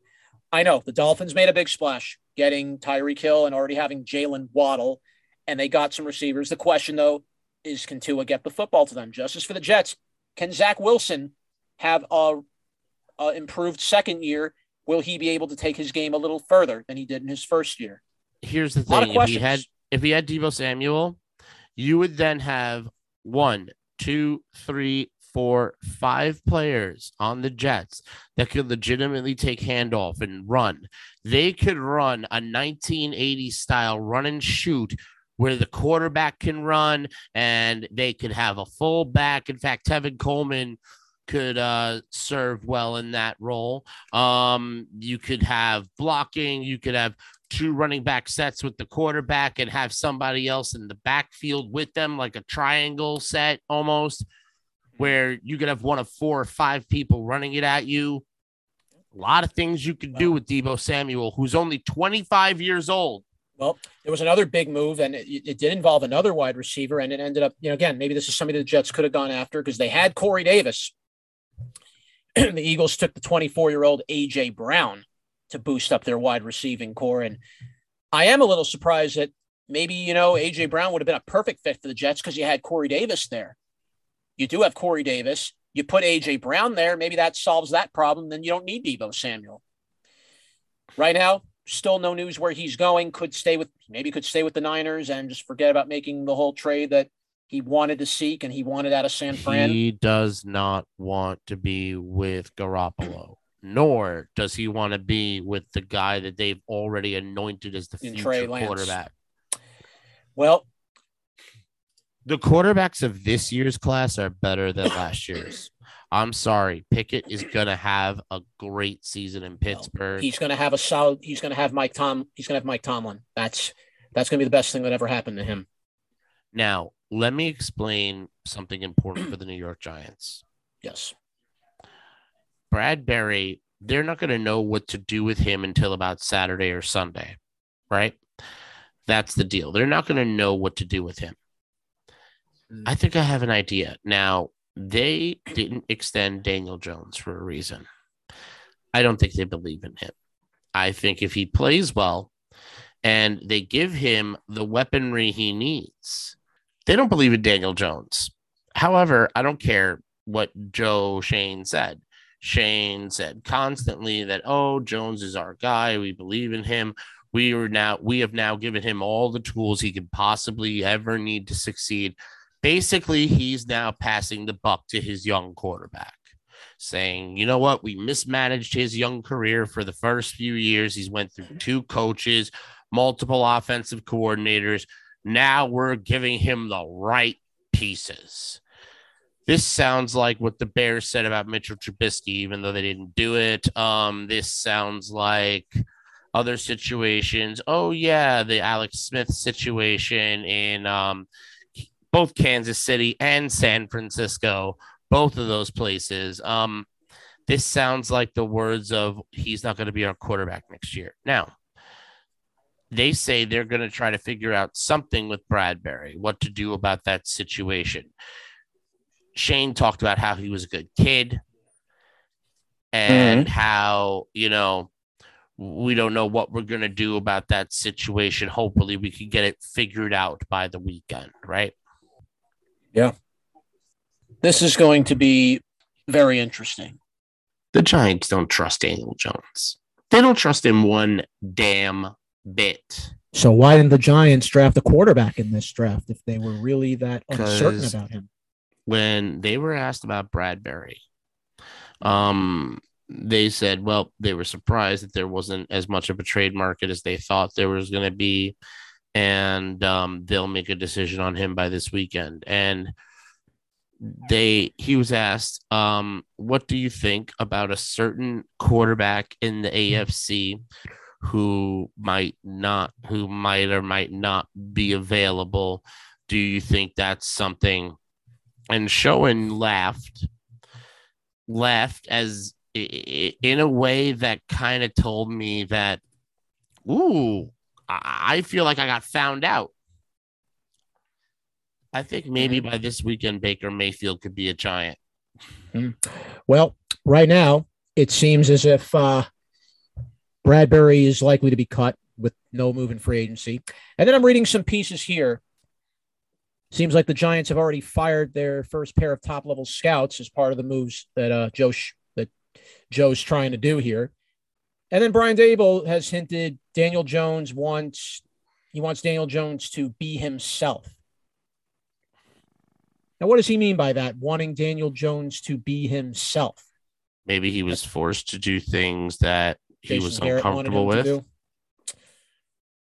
I 0.52 0.62
know 0.62 0.82
the 0.84 0.92
Dolphins 0.92 1.34
made 1.34 1.48
a 1.48 1.52
big 1.52 1.68
splash 1.68 2.18
getting 2.36 2.78
Tyreek 2.78 3.18
Hill 3.18 3.46
and 3.46 3.54
already 3.54 3.74
having 3.74 4.04
Jaylen 4.04 4.48
Waddle, 4.52 5.00
and 5.46 5.58
they 5.58 5.68
got 5.68 5.92
some 5.92 6.04
receivers. 6.04 6.48
The 6.48 6.56
question, 6.56 6.96
though, 6.96 7.24
is 7.64 7.86
can 7.86 8.00
Tua 8.00 8.24
get 8.24 8.44
the 8.44 8.50
football 8.50 8.86
to 8.86 8.94
them? 8.94 9.12
Just 9.12 9.36
as 9.36 9.44
for 9.44 9.54
the 9.54 9.60
Jets, 9.60 9.96
can 10.36 10.52
Zach 10.52 10.78
Wilson 10.78 11.32
have 11.78 12.04
a, 12.10 12.40
a 13.18 13.28
improved 13.30 13.80
second 13.80 14.22
year? 14.22 14.54
Will 14.86 15.00
he 15.00 15.18
be 15.18 15.30
able 15.30 15.48
to 15.48 15.56
take 15.56 15.76
his 15.76 15.92
game 15.92 16.14
a 16.14 16.18
little 16.18 16.38
further 16.38 16.84
than 16.88 16.96
he 16.96 17.04
did 17.04 17.22
in 17.22 17.28
his 17.28 17.44
first 17.44 17.80
year? 17.80 18.02
Here's 18.42 18.74
the 18.74 18.80
A 18.80 18.90
lot 18.90 19.02
of 19.02 19.08
thing: 19.10 19.20
if 19.20 19.28
he 19.28 19.34
had 19.38 19.58
questions. 19.58 19.68
If 19.92 20.02
he 20.02 20.10
had 20.10 20.26
Deebo 20.26 20.50
Samuel, 20.50 21.18
you 21.76 21.98
would 21.98 22.16
then 22.16 22.40
have 22.40 22.88
one, 23.24 23.68
two, 23.98 24.42
three, 24.56 25.12
four, 25.34 25.74
five 25.82 26.42
players 26.46 27.12
on 27.20 27.42
the 27.42 27.50
Jets 27.50 28.00
that 28.38 28.48
could 28.48 28.70
legitimately 28.70 29.34
take 29.34 29.60
handoff 29.60 30.22
and 30.22 30.48
run. 30.48 30.88
They 31.26 31.52
could 31.52 31.76
run 31.76 32.24
a 32.30 32.40
1980 32.40 33.50
style 33.50 34.00
run 34.00 34.24
and 34.24 34.42
shoot 34.42 34.94
where 35.36 35.56
the 35.56 35.66
quarterback 35.66 36.38
can 36.38 36.62
run 36.62 37.08
and 37.34 37.86
they 37.90 38.14
could 38.14 38.32
have 38.32 38.56
a 38.56 38.64
full 38.64 39.04
back. 39.04 39.50
In 39.50 39.58
fact, 39.58 39.86
Tevin 39.86 40.18
Coleman 40.18 40.78
could 41.26 41.58
uh, 41.58 42.00
serve 42.10 42.64
well 42.64 42.96
in 42.96 43.12
that 43.12 43.36
role. 43.40 43.84
Um, 44.12 44.86
you 44.98 45.18
could 45.18 45.42
have 45.42 45.86
blocking, 45.98 46.62
you 46.62 46.78
could 46.78 46.94
have 46.94 47.14
two 47.52 47.72
running 47.72 48.02
back 48.02 48.28
sets 48.28 48.64
with 48.64 48.76
the 48.78 48.86
quarterback 48.86 49.58
and 49.58 49.68
have 49.70 49.92
somebody 49.92 50.48
else 50.48 50.74
in 50.74 50.88
the 50.88 50.94
backfield 50.94 51.70
with 51.70 51.92
them, 51.92 52.16
like 52.16 52.34
a 52.34 52.42
triangle 52.42 53.20
set 53.20 53.60
almost, 53.68 54.24
where 54.96 55.38
you 55.42 55.58
could 55.58 55.68
have 55.68 55.82
one 55.82 55.98
of 55.98 56.08
four 56.08 56.40
or 56.40 56.44
five 56.46 56.88
people 56.88 57.24
running 57.24 57.52
it 57.52 57.62
at 57.62 57.86
you. 57.86 58.24
A 59.14 59.18
lot 59.18 59.44
of 59.44 59.52
things 59.52 59.84
you 59.84 59.94
could 59.94 60.14
do 60.14 60.32
with 60.32 60.46
Deebo 60.46 60.80
Samuel, 60.80 61.32
who's 61.36 61.54
only 61.54 61.78
25 61.78 62.62
years 62.62 62.88
old. 62.88 63.24
Well, 63.58 63.78
there 64.02 64.10
was 64.10 64.22
another 64.22 64.46
big 64.46 64.70
move, 64.70 64.98
and 64.98 65.14
it, 65.14 65.28
it 65.28 65.58
did 65.58 65.74
involve 65.74 66.02
another 66.02 66.32
wide 66.32 66.56
receiver, 66.56 67.00
and 67.00 67.12
it 67.12 67.20
ended 67.20 67.42
up, 67.42 67.52
you 67.60 67.68
know, 67.68 67.74
again, 67.74 67.98
maybe 67.98 68.14
this 68.14 68.28
is 68.28 68.34
somebody 68.34 68.58
the 68.58 68.64
Jets 68.64 68.90
could 68.90 69.04
have 69.04 69.12
gone 69.12 69.30
after 69.30 69.60
because 69.60 69.76
they 69.76 69.88
had 69.88 70.14
Corey 70.14 70.42
Davis. 70.42 70.94
the 72.34 72.62
Eagles 72.62 72.96
took 72.96 73.12
the 73.12 73.20
24 73.20 73.70
year 73.70 73.84
old 73.84 74.00
AJ 74.08 74.56
Brown 74.56 75.04
to 75.52 75.58
boost 75.58 75.92
up 75.92 76.04
their 76.04 76.18
wide 76.18 76.42
receiving 76.42 76.94
core, 76.94 77.22
and 77.22 77.38
I 78.12 78.26
am 78.26 78.42
a 78.42 78.46
little 78.46 78.64
surprised 78.64 79.16
that 79.16 79.30
maybe 79.68 79.94
you 79.94 80.14
know 80.14 80.32
AJ 80.32 80.70
Brown 80.70 80.92
would 80.92 81.02
have 81.02 81.06
been 81.06 81.14
a 81.14 81.22
perfect 81.26 81.60
fit 81.62 81.80
for 81.80 81.88
the 81.88 81.94
Jets 81.94 82.20
because 82.20 82.36
you 82.36 82.44
had 82.44 82.62
Corey 82.62 82.88
Davis 82.88 83.28
there. 83.28 83.56
You 84.36 84.46
do 84.46 84.62
have 84.62 84.74
Corey 84.74 85.02
Davis. 85.02 85.52
You 85.74 85.84
put 85.84 86.04
AJ 86.04 86.42
Brown 86.42 86.74
there, 86.74 86.96
maybe 86.96 87.16
that 87.16 87.36
solves 87.36 87.70
that 87.70 87.92
problem. 87.92 88.28
Then 88.28 88.42
you 88.42 88.50
don't 88.50 88.66
need 88.66 88.84
Deebo 88.84 89.14
Samuel. 89.14 89.62
Right 90.98 91.14
now, 91.14 91.42
still 91.66 91.98
no 91.98 92.12
news 92.12 92.38
where 92.38 92.52
he's 92.52 92.76
going. 92.76 93.12
Could 93.12 93.34
stay 93.34 93.56
with 93.56 93.68
maybe 93.88 94.10
could 94.10 94.24
stay 94.24 94.42
with 94.42 94.54
the 94.54 94.60
Niners 94.60 95.10
and 95.10 95.28
just 95.28 95.46
forget 95.46 95.70
about 95.70 95.88
making 95.88 96.24
the 96.24 96.34
whole 96.34 96.52
trade 96.52 96.90
that 96.90 97.08
he 97.46 97.60
wanted 97.60 97.98
to 97.98 98.06
seek 98.06 98.44
and 98.44 98.52
he 98.52 98.62
wanted 98.62 98.92
out 98.92 99.04
of 99.04 99.12
San 99.12 99.36
Fran. 99.36 99.70
He 99.70 99.90
does 99.90 100.44
not 100.44 100.86
want 100.98 101.40
to 101.48 101.56
be 101.56 101.96
with 101.96 102.54
Garoppolo, 102.56 103.34
nor 103.62 104.28
does 104.34 104.54
he 104.54 104.68
want 104.68 104.92
to 104.92 104.98
be 104.98 105.40
with 105.40 105.64
the 105.72 105.80
guy 105.80 106.20
that 106.20 106.36
they've 106.36 106.60
already 106.68 107.14
anointed 107.14 107.74
as 107.74 107.88
the 107.88 107.98
In 108.02 108.14
future 108.14 108.46
quarterback. 108.46 109.12
Well, 110.34 110.66
the 112.24 112.38
quarterbacks 112.38 113.02
of 113.02 113.24
this 113.24 113.52
year's 113.52 113.78
class 113.78 114.18
are 114.18 114.30
better 114.30 114.72
than 114.72 114.88
last 114.88 115.28
year's. 115.28 115.70
I'm 116.10 116.32
sorry. 116.32 116.84
Pickett 116.90 117.26
is 117.30 117.42
gonna 117.42 117.76
have 117.76 118.20
a 118.30 118.40
great 118.58 119.04
season 119.04 119.42
in 119.42 119.56
Pittsburgh. 119.56 120.20
He's 120.20 120.38
going 120.38 120.50
to 120.50 120.56
have 120.56 120.72
a 120.72 120.78
solid. 120.78 121.20
He's 121.22 121.40
going 121.40 121.50
to 121.50 121.56
have 121.56 121.72
Mike 121.72 121.94
Tom. 121.94 122.28
He's 122.34 122.46
going 122.46 122.54
to 122.54 122.60
have 122.60 122.66
Mike 122.66 122.82
Tomlin. 122.82 123.20
That's 123.34 123.72
that's 124.14 124.28
going 124.28 124.38
to 124.38 124.44
be 124.44 124.46
the 124.46 124.50
best 124.50 124.72
thing 124.72 124.82
that 124.82 124.92
ever 124.92 125.06
happened 125.06 125.38
to 125.38 125.44
him. 125.44 125.66
Now, 126.52 126.90
let 127.10 127.32
me 127.32 127.48
explain 127.48 128.28
something 128.46 128.82
important 128.82 129.30
for 129.30 129.36
the 129.36 129.46
New 129.46 129.56
York 129.56 129.80
Giants. 129.80 130.44
Yes. 130.82 131.14
Bradberry, 132.72 133.60
they're 133.80 134.02
not 134.02 134.18
going 134.18 134.30
to 134.30 134.38
know 134.38 134.60
what 134.60 134.88
to 134.88 134.98
do 134.98 135.24
with 135.24 135.38
him 135.38 135.64
until 135.64 135.92
about 135.92 136.22
Saturday 136.22 136.70
or 136.70 136.82
Sunday, 136.82 137.36
right? 137.90 138.14
That's 139.06 139.34
the 139.34 139.44
deal. 139.44 139.72
They're 139.72 139.86
not 139.86 140.06
going 140.06 140.16
to 140.16 140.24
know 140.24 140.54
what 140.54 140.76
to 140.76 140.84
do 140.84 141.02
with 141.02 141.18
him. 141.18 141.34
Mm. 142.72 142.84
I 142.86 142.94
think 142.94 143.16
I 143.16 143.22
have 143.22 143.42
an 143.42 143.50
idea. 143.50 143.96
Now, 144.04 144.50
they 144.76 145.40
didn't 145.52 145.84
extend 145.88 146.44
Daniel 146.44 146.78
Jones 146.78 147.16
for 147.16 147.36
a 147.36 147.42
reason. 147.42 147.86
I 148.94 149.02
don't 149.02 149.18
think 149.18 149.34
they 149.34 149.44
believe 149.44 149.84
in 149.84 149.96
him. 149.96 150.10
I 150.74 150.92
think 150.92 151.22
if 151.22 151.34
he 151.34 151.44
plays 151.44 151.94
well 151.94 152.30
and 153.02 153.42
they 153.44 153.60
give 153.60 153.92
him 153.92 154.36
the 154.48 154.64
weaponry 154.64 155.30
he 155.30 155.52
needs, 155.52 156.36
they 156.86 156.96
don't 156.96 157.08
believe 157.08 157.32
in 157.32 157.42
Daniel 157.42 157.74
Jones. 157.74 158.30
However, 158.74 159.28
I 159.34 159.42
don't 159.42 159.60
care 159.60 160.02
what 160.24 160.50
Joe 160.72 161.20
Schoen 161.20 161.64
said. 161.64 162.00
Schoen 162.44 163.08
said 163.08 163.44
constantly 163.44 164.24
that, 164.24 164.42
oh, 164.44 164.80
Jones 164.80 165.22
is 165.22 165.36
our 165.36 165.54
guy. 165.54 165.96
We 165.96 166.10
believe 166.10 166.52
in 166.52 166.64
him. 166.64 166.96
We 167.32 167.54
are 167.54 167.68
now, 167.68 167.98
we 168.02 168.18
have 168.18 168.34
now 168.34 168.56
given 168.56 168.82
him 168.82 169.00
all 169.00 169.30
the 169.30 169.38
tools 169.38 169.80
he 169.80 169.92
could 169.92 170.10
possibly 170.10 170.84
ever 170.84 171.18
need 171.18 171.46
to 171.48 171.54
succeed. 171.54 172.16
Basically, 172.60 173.28
he's 173.28 173.68
now 173.68 173.92
passing 173.92 174.44
the 174.44 174.54
buck 174.54 174.88
to 174.88 175.00
his 175.00 175.24
young 175.24 175.54
quarterback, 175.54 176.16
saying, 176.78 177.36
you 177.36 177.46
know 177.46 177.58
what, 177.58 177.84
we 177.84 177.94
mismanaged 177.94 178.74
his 178.74 178.98
young 178.98 179.22
career 179.22 179.64
for 179.64 179.84
the 179.84 179.92
first 179.92 180.34
few 180.34 180.54
years. 180.54 180.96
He's 180.96 181.10
went 181.10 181.32
through 181.32 181.58
two 181.60 181.84
coaches, 181.84 182.50
multiple 182.90 183.46
offensive 183.46 184.04
coordinators. 184.04 184.86
Now 185.24 185.66
we're 185.66 185.94
giving 185.94 186.40
him 186.40 186.68
the 186.68 186.84
right 186.84 187.36
pieces. 187.72 188.60
This 189.52 189.66
sounds 189.66 190.16
like 190.16 190.38
what 190.38 190.58
the 190.58 190.64
Bears 190.64 191.10
said 191.10 191.26
about 191.26 191.46
Mitchell 191.46 191.76
Trubisky, 191.76 192.28
even 192.28 192.62
though 192.62 192.72
they 192.72 192.80
didn't 192.80 193.14
do 193.14 193.36
it. 193.36 193.76
Um, 193.76 194.26
this 194.26 194.50
sounds 194.50 195.10
like 195.10 195.66
other 196.32 196.56
situations. 196.56 197.60
Oh 197.66 197.90
yeah, 197.90 198.44
the 198.44 198.60
Alex 198.60 199.00
Smith 199.00 199.28
situation 199.28 200.46
in 200.46 200.86
um, 200.86 201.28
both 202.10 202.34
Kansas 202.34 202.78
City 202.78 203.14
and 203.20 203.52
San 203.52 203.88
Francisco, 203.88 204.78
both 205.10 205.36
of 205.36 205.48
those 205.48 205.70
places. 205.70 206.40
Um, 206.42 206.86
this 207.46 207.62
sounds 207.62 208.10
like 208.10 208.32
the 208.32 208.46
words 208.46 208.90
of 208.90 209.20
he's 209.32 209.62
not 209.62 209.76
going 209.76 209.84
to 209.84 209.92
be 209.92 210.06
our 210.06 210.14
quarterback 210.14 210.64
next 210.70 210.96
year. 210.96 211.14
Now, 211.26 211.52
they 212.90 213.12
say 213.12 213.44
they're 213.44 213.64
going 213.64 213.82
to 213.82 213.90
try 213.90 214.12
to 214.12 214.16
figure 214.16 214.54
out 214.54 214.78
something 214.78 215.28
with 215.28 215.46
Bradberry, 215.46 216.16
what 216.16 216.40
to 216.40 216.48
do 216.48 216.72
about 216.72 217.04
that 217.04 217.28
situation. 217.28 218.12
Schoen 219.34 219.74
talked 219.74 220.02
about 220.02 220.18
how 220.18 220.34
he 220.34 220.48
was 220.48 220.64
a 220.64 220.68
good 220.68 220.88
kid 220.96 221.40
and 222.92 223.46
mm-hmm. 223.46 223.52
how, 223.52 224.26
you 224.32 224.48
know, 224.48 224.90
we 225.56 225.94
don't 225.94 226.14
know 226.14 226.26
what 226.26 226.50
we're 226.50 226.62
going 226.62 226.80
to 226.80 226.88
do 226.88 227.16
about 227.16 227.48
that 227.48 227.72
situation. 227.72 228.48
Hopefully, 228.48 228.96
we 228.96 229.10
can 229.10 229.28
get 229.28 229.44
it 229.44 229.56
figured 229.62 230.12
out 230.12 230.42
by 230.48 230.68
the 230.68 230.78
weekend, 230.78 231.30
right? 231.46 231.72
Yeah. 232.92 233.12
This 234.40 234.60
is 234.60 234.76
going 234.76 235.04
to 235.04 235.14
be 235.14 235.60
very 236.08 236.38
interesting. 236.38 236.98
The 237.72 237.82
Giants 237.82 238.28
don't 238.28 238.50
trust 238.50 238.80
Daniel 238.80 239.14
Jones. 239.16 239.78
They 240.10 240.20
don't 240.20 240.36
trust 240.36 240.66
him 240.66 240.82
one 240.82 241.22
damn 241.54 242.16
bit. 242.52 243.14
So 243.32 243.50
why 243.50 243.76
didn't 243.76 243.90
the 243.90 243.98
Giants 243.98 244.46
draft 244.46 244.76
a 244.76 244.82
quarterback 244.82 245.38
in 245.38 245.52
this 245.52 245.70
draft 245.72 246.10
if 246.10 246.22
they 246.26 246.38
were 246.38 246.52
really 246.52 246.96
that 246.96 247.22
uncertain 247.30 247.84
about 247.84 248.10
him? 248.10 248.28
When 248.84 249.40
they 249.40 249.58
were 249.58 249.74
asked 249.74 250.04
about 250.04 250.32
Bradberry, 250.32 250.96
um, 252.00 252.80
they 253.08 253.48
said, 253.48 253.84
well, 253.84 254.12
they 254.18 254.34
were 254.34 254.44
surprised 254.44 255.04
that 255.04 255.12
there 255.12 255.28
wasn't 255.28 255.70
as 255.70 255.88
much 255.88 256.10
of 256.10 256.18
a 256.18 256.24
trade 256.24 256.54
market 256.54 256.90
as 256.90 257.02
they 257.02 257.16
thought 257.16 257.54
there 257.54 257.68
was 257.68 257.90
going 257.90 258.04
to 258.04 258.16
be, 258.16 258.56
and 259.14 259.82
um, 259.84 260.22
they'll 260.24 260.48
make 260.48 260.68
a 260.68 260.74
decision 260.74 261.20
on 261.20 261.36
him 261.36 261.54
by 261.54 261.68
this 261.68 261.92
weekend. 261.92 262.44
And 262.46 262.92
they 264.28 264.74
he 264.78 264.96
was 264.96 265.12
asked, 265.12 265.64
um, 265.70 266.24
what 266.36 266.66
do 266.66 266.76
you 266.76 266.90
think 266.90 267.32
about 267.38 267.70
a 267.70 267.76
certain 267.76 268.44
quarterback 268.58 269.36
in 269.40 269.62
the 269.62 269.70
AFC 269.70 270.60
who 271.20 271.88
might 271.96 272.36
not, 272.42 272.92
who 273.06 273.28
might 273.28 273.70
or 273.70 273.82
might 273.82 274.10
not 274.10 274.48
be 274.72 274.92
available? 274.92 275.84
Do 276.28 276.36
you 276.36 276.60
think 276.60 276.94
that's 276.96 277.28
something 277.28 277.94
and 278.70 278.90
Schoen 278.90 279.50
laughed, 279.50 280.26
laughed 281.48 282.08
as 282.08 282.54
in 282.74 283.60
a 283.60 283.68
way 283.68 284.12
that 284.12 284.40
kind 284.48 284.82
of 284.82 284.94
told 284.94 285.30
me 285.30 285.64
that, 285.64 286.00
ooh, 286.90 287.50
I 287.88 288.42
feel 288.42 288.64
like 288.64 288.78
I 288.78 288.86
got 288.86 289.04
found 289.04 289.44
out. 289.44 289.72
I 291.92 292.02
think 292.02 292.26
maybe 292.26 292.60
by 292.60 292.78
this 292.78 293.02
weekend, 293.02 293.42
Baker 293.42 293.70
Mayfield 293.70 294.22
could 294.22 294.34
be 294.34 294.48
a 294.48 294.54
giant. 294.54 294.96
Hmm. 295.72 295.90
Well, 296.46 296.76
right 297.04 297.28
now, 297.28 297.66
it 297.96 298.10
seems 298.10 298.48
as 298.48 298.64
if 298.64 298.94
uh, 298.94 299.24
Bradberry 300.46 301.04
is 301.04 301.20
likely 301.20 301.50
to 301.50 301.56
be 301.56 301.66
cut 301.66 301.96
with 302.16 302.32
no 302.52 302.72
move 302.72 302.90
in 302.90 302.98
free 302.98 303.20
agency. 303.20 303.60
And 303.98 304.08
then 304.08 304.14
I'm 304.14 304.24
reading 304.24 304.46
some 304.46 304.64
pieces 304.64 305.02
here 305.02 305.42
Seems 306.72 306.94
like 306.94 307.04
the 307.04 307.12
Giants 307.12 307.50
have 307.50 307.58
already 307.58 307.82
fired 307.82 308.32
their 308.32 308.64
first 308.64 308.96
pair 308.96 309.12
of 309.12 309.20
top 309.20 309.44
level 309.44 309.66
scouts 309.66 310.20
as 310.20 310.30
part 310.30 310.52
of 310.52 310.56
the 310.56 310.62
moves 310.62 311.06
that 311.16 311.30
uh, 311.30 311.50
Joe 311.52 311.70
that 312.16 312.30
Joe's 312.90 313.20
trying 313.20 313.50
to 313.50 313.58
do 313.58 313.76
here. 313.76 314.10
And 314.90 315.02
then 315.02 315.12
Brian 315.12 315.36
Daboll 315.36 315.86
has 315.86 316.08
hinted 316.08 316.58
Daniel 316.74 317.04
Jones 317.04 317.52
wants 317.52 318.22
he 318.72 318.80
wants 318.80 319.02
Daniel 319.02 319.26
Jones 319.26 319.68
to 319.70 319.90
be 319.90 320.16
himself. 320.16 320.94
Now, 323.20 323.26
what 323.26 323.36
does 323.36 323.46
he 323.46 323.58
mean 323.58 323.76
by 323.76 323.92
that? 323.92 324.16
Wanting 324.16 324.54
Daniel 324.54 324.90
Jones 324.90 325.42
to 325.42 325.58
be 325.58 325.86
himself? 325.88 326.64
Maybe 327.26 327.50
he 327.50 327.62
was 327.62 327.84
forced 327.84 328.30
to 328.30 328.38
do 328.38 328.58
things 328.58 329.18
that 329.18 329.58
he 329.82 329.98
Jason 329.98 330.04
was 330.04 330.18
uncomfortable 330.20 330.86
with. 330.86 331.22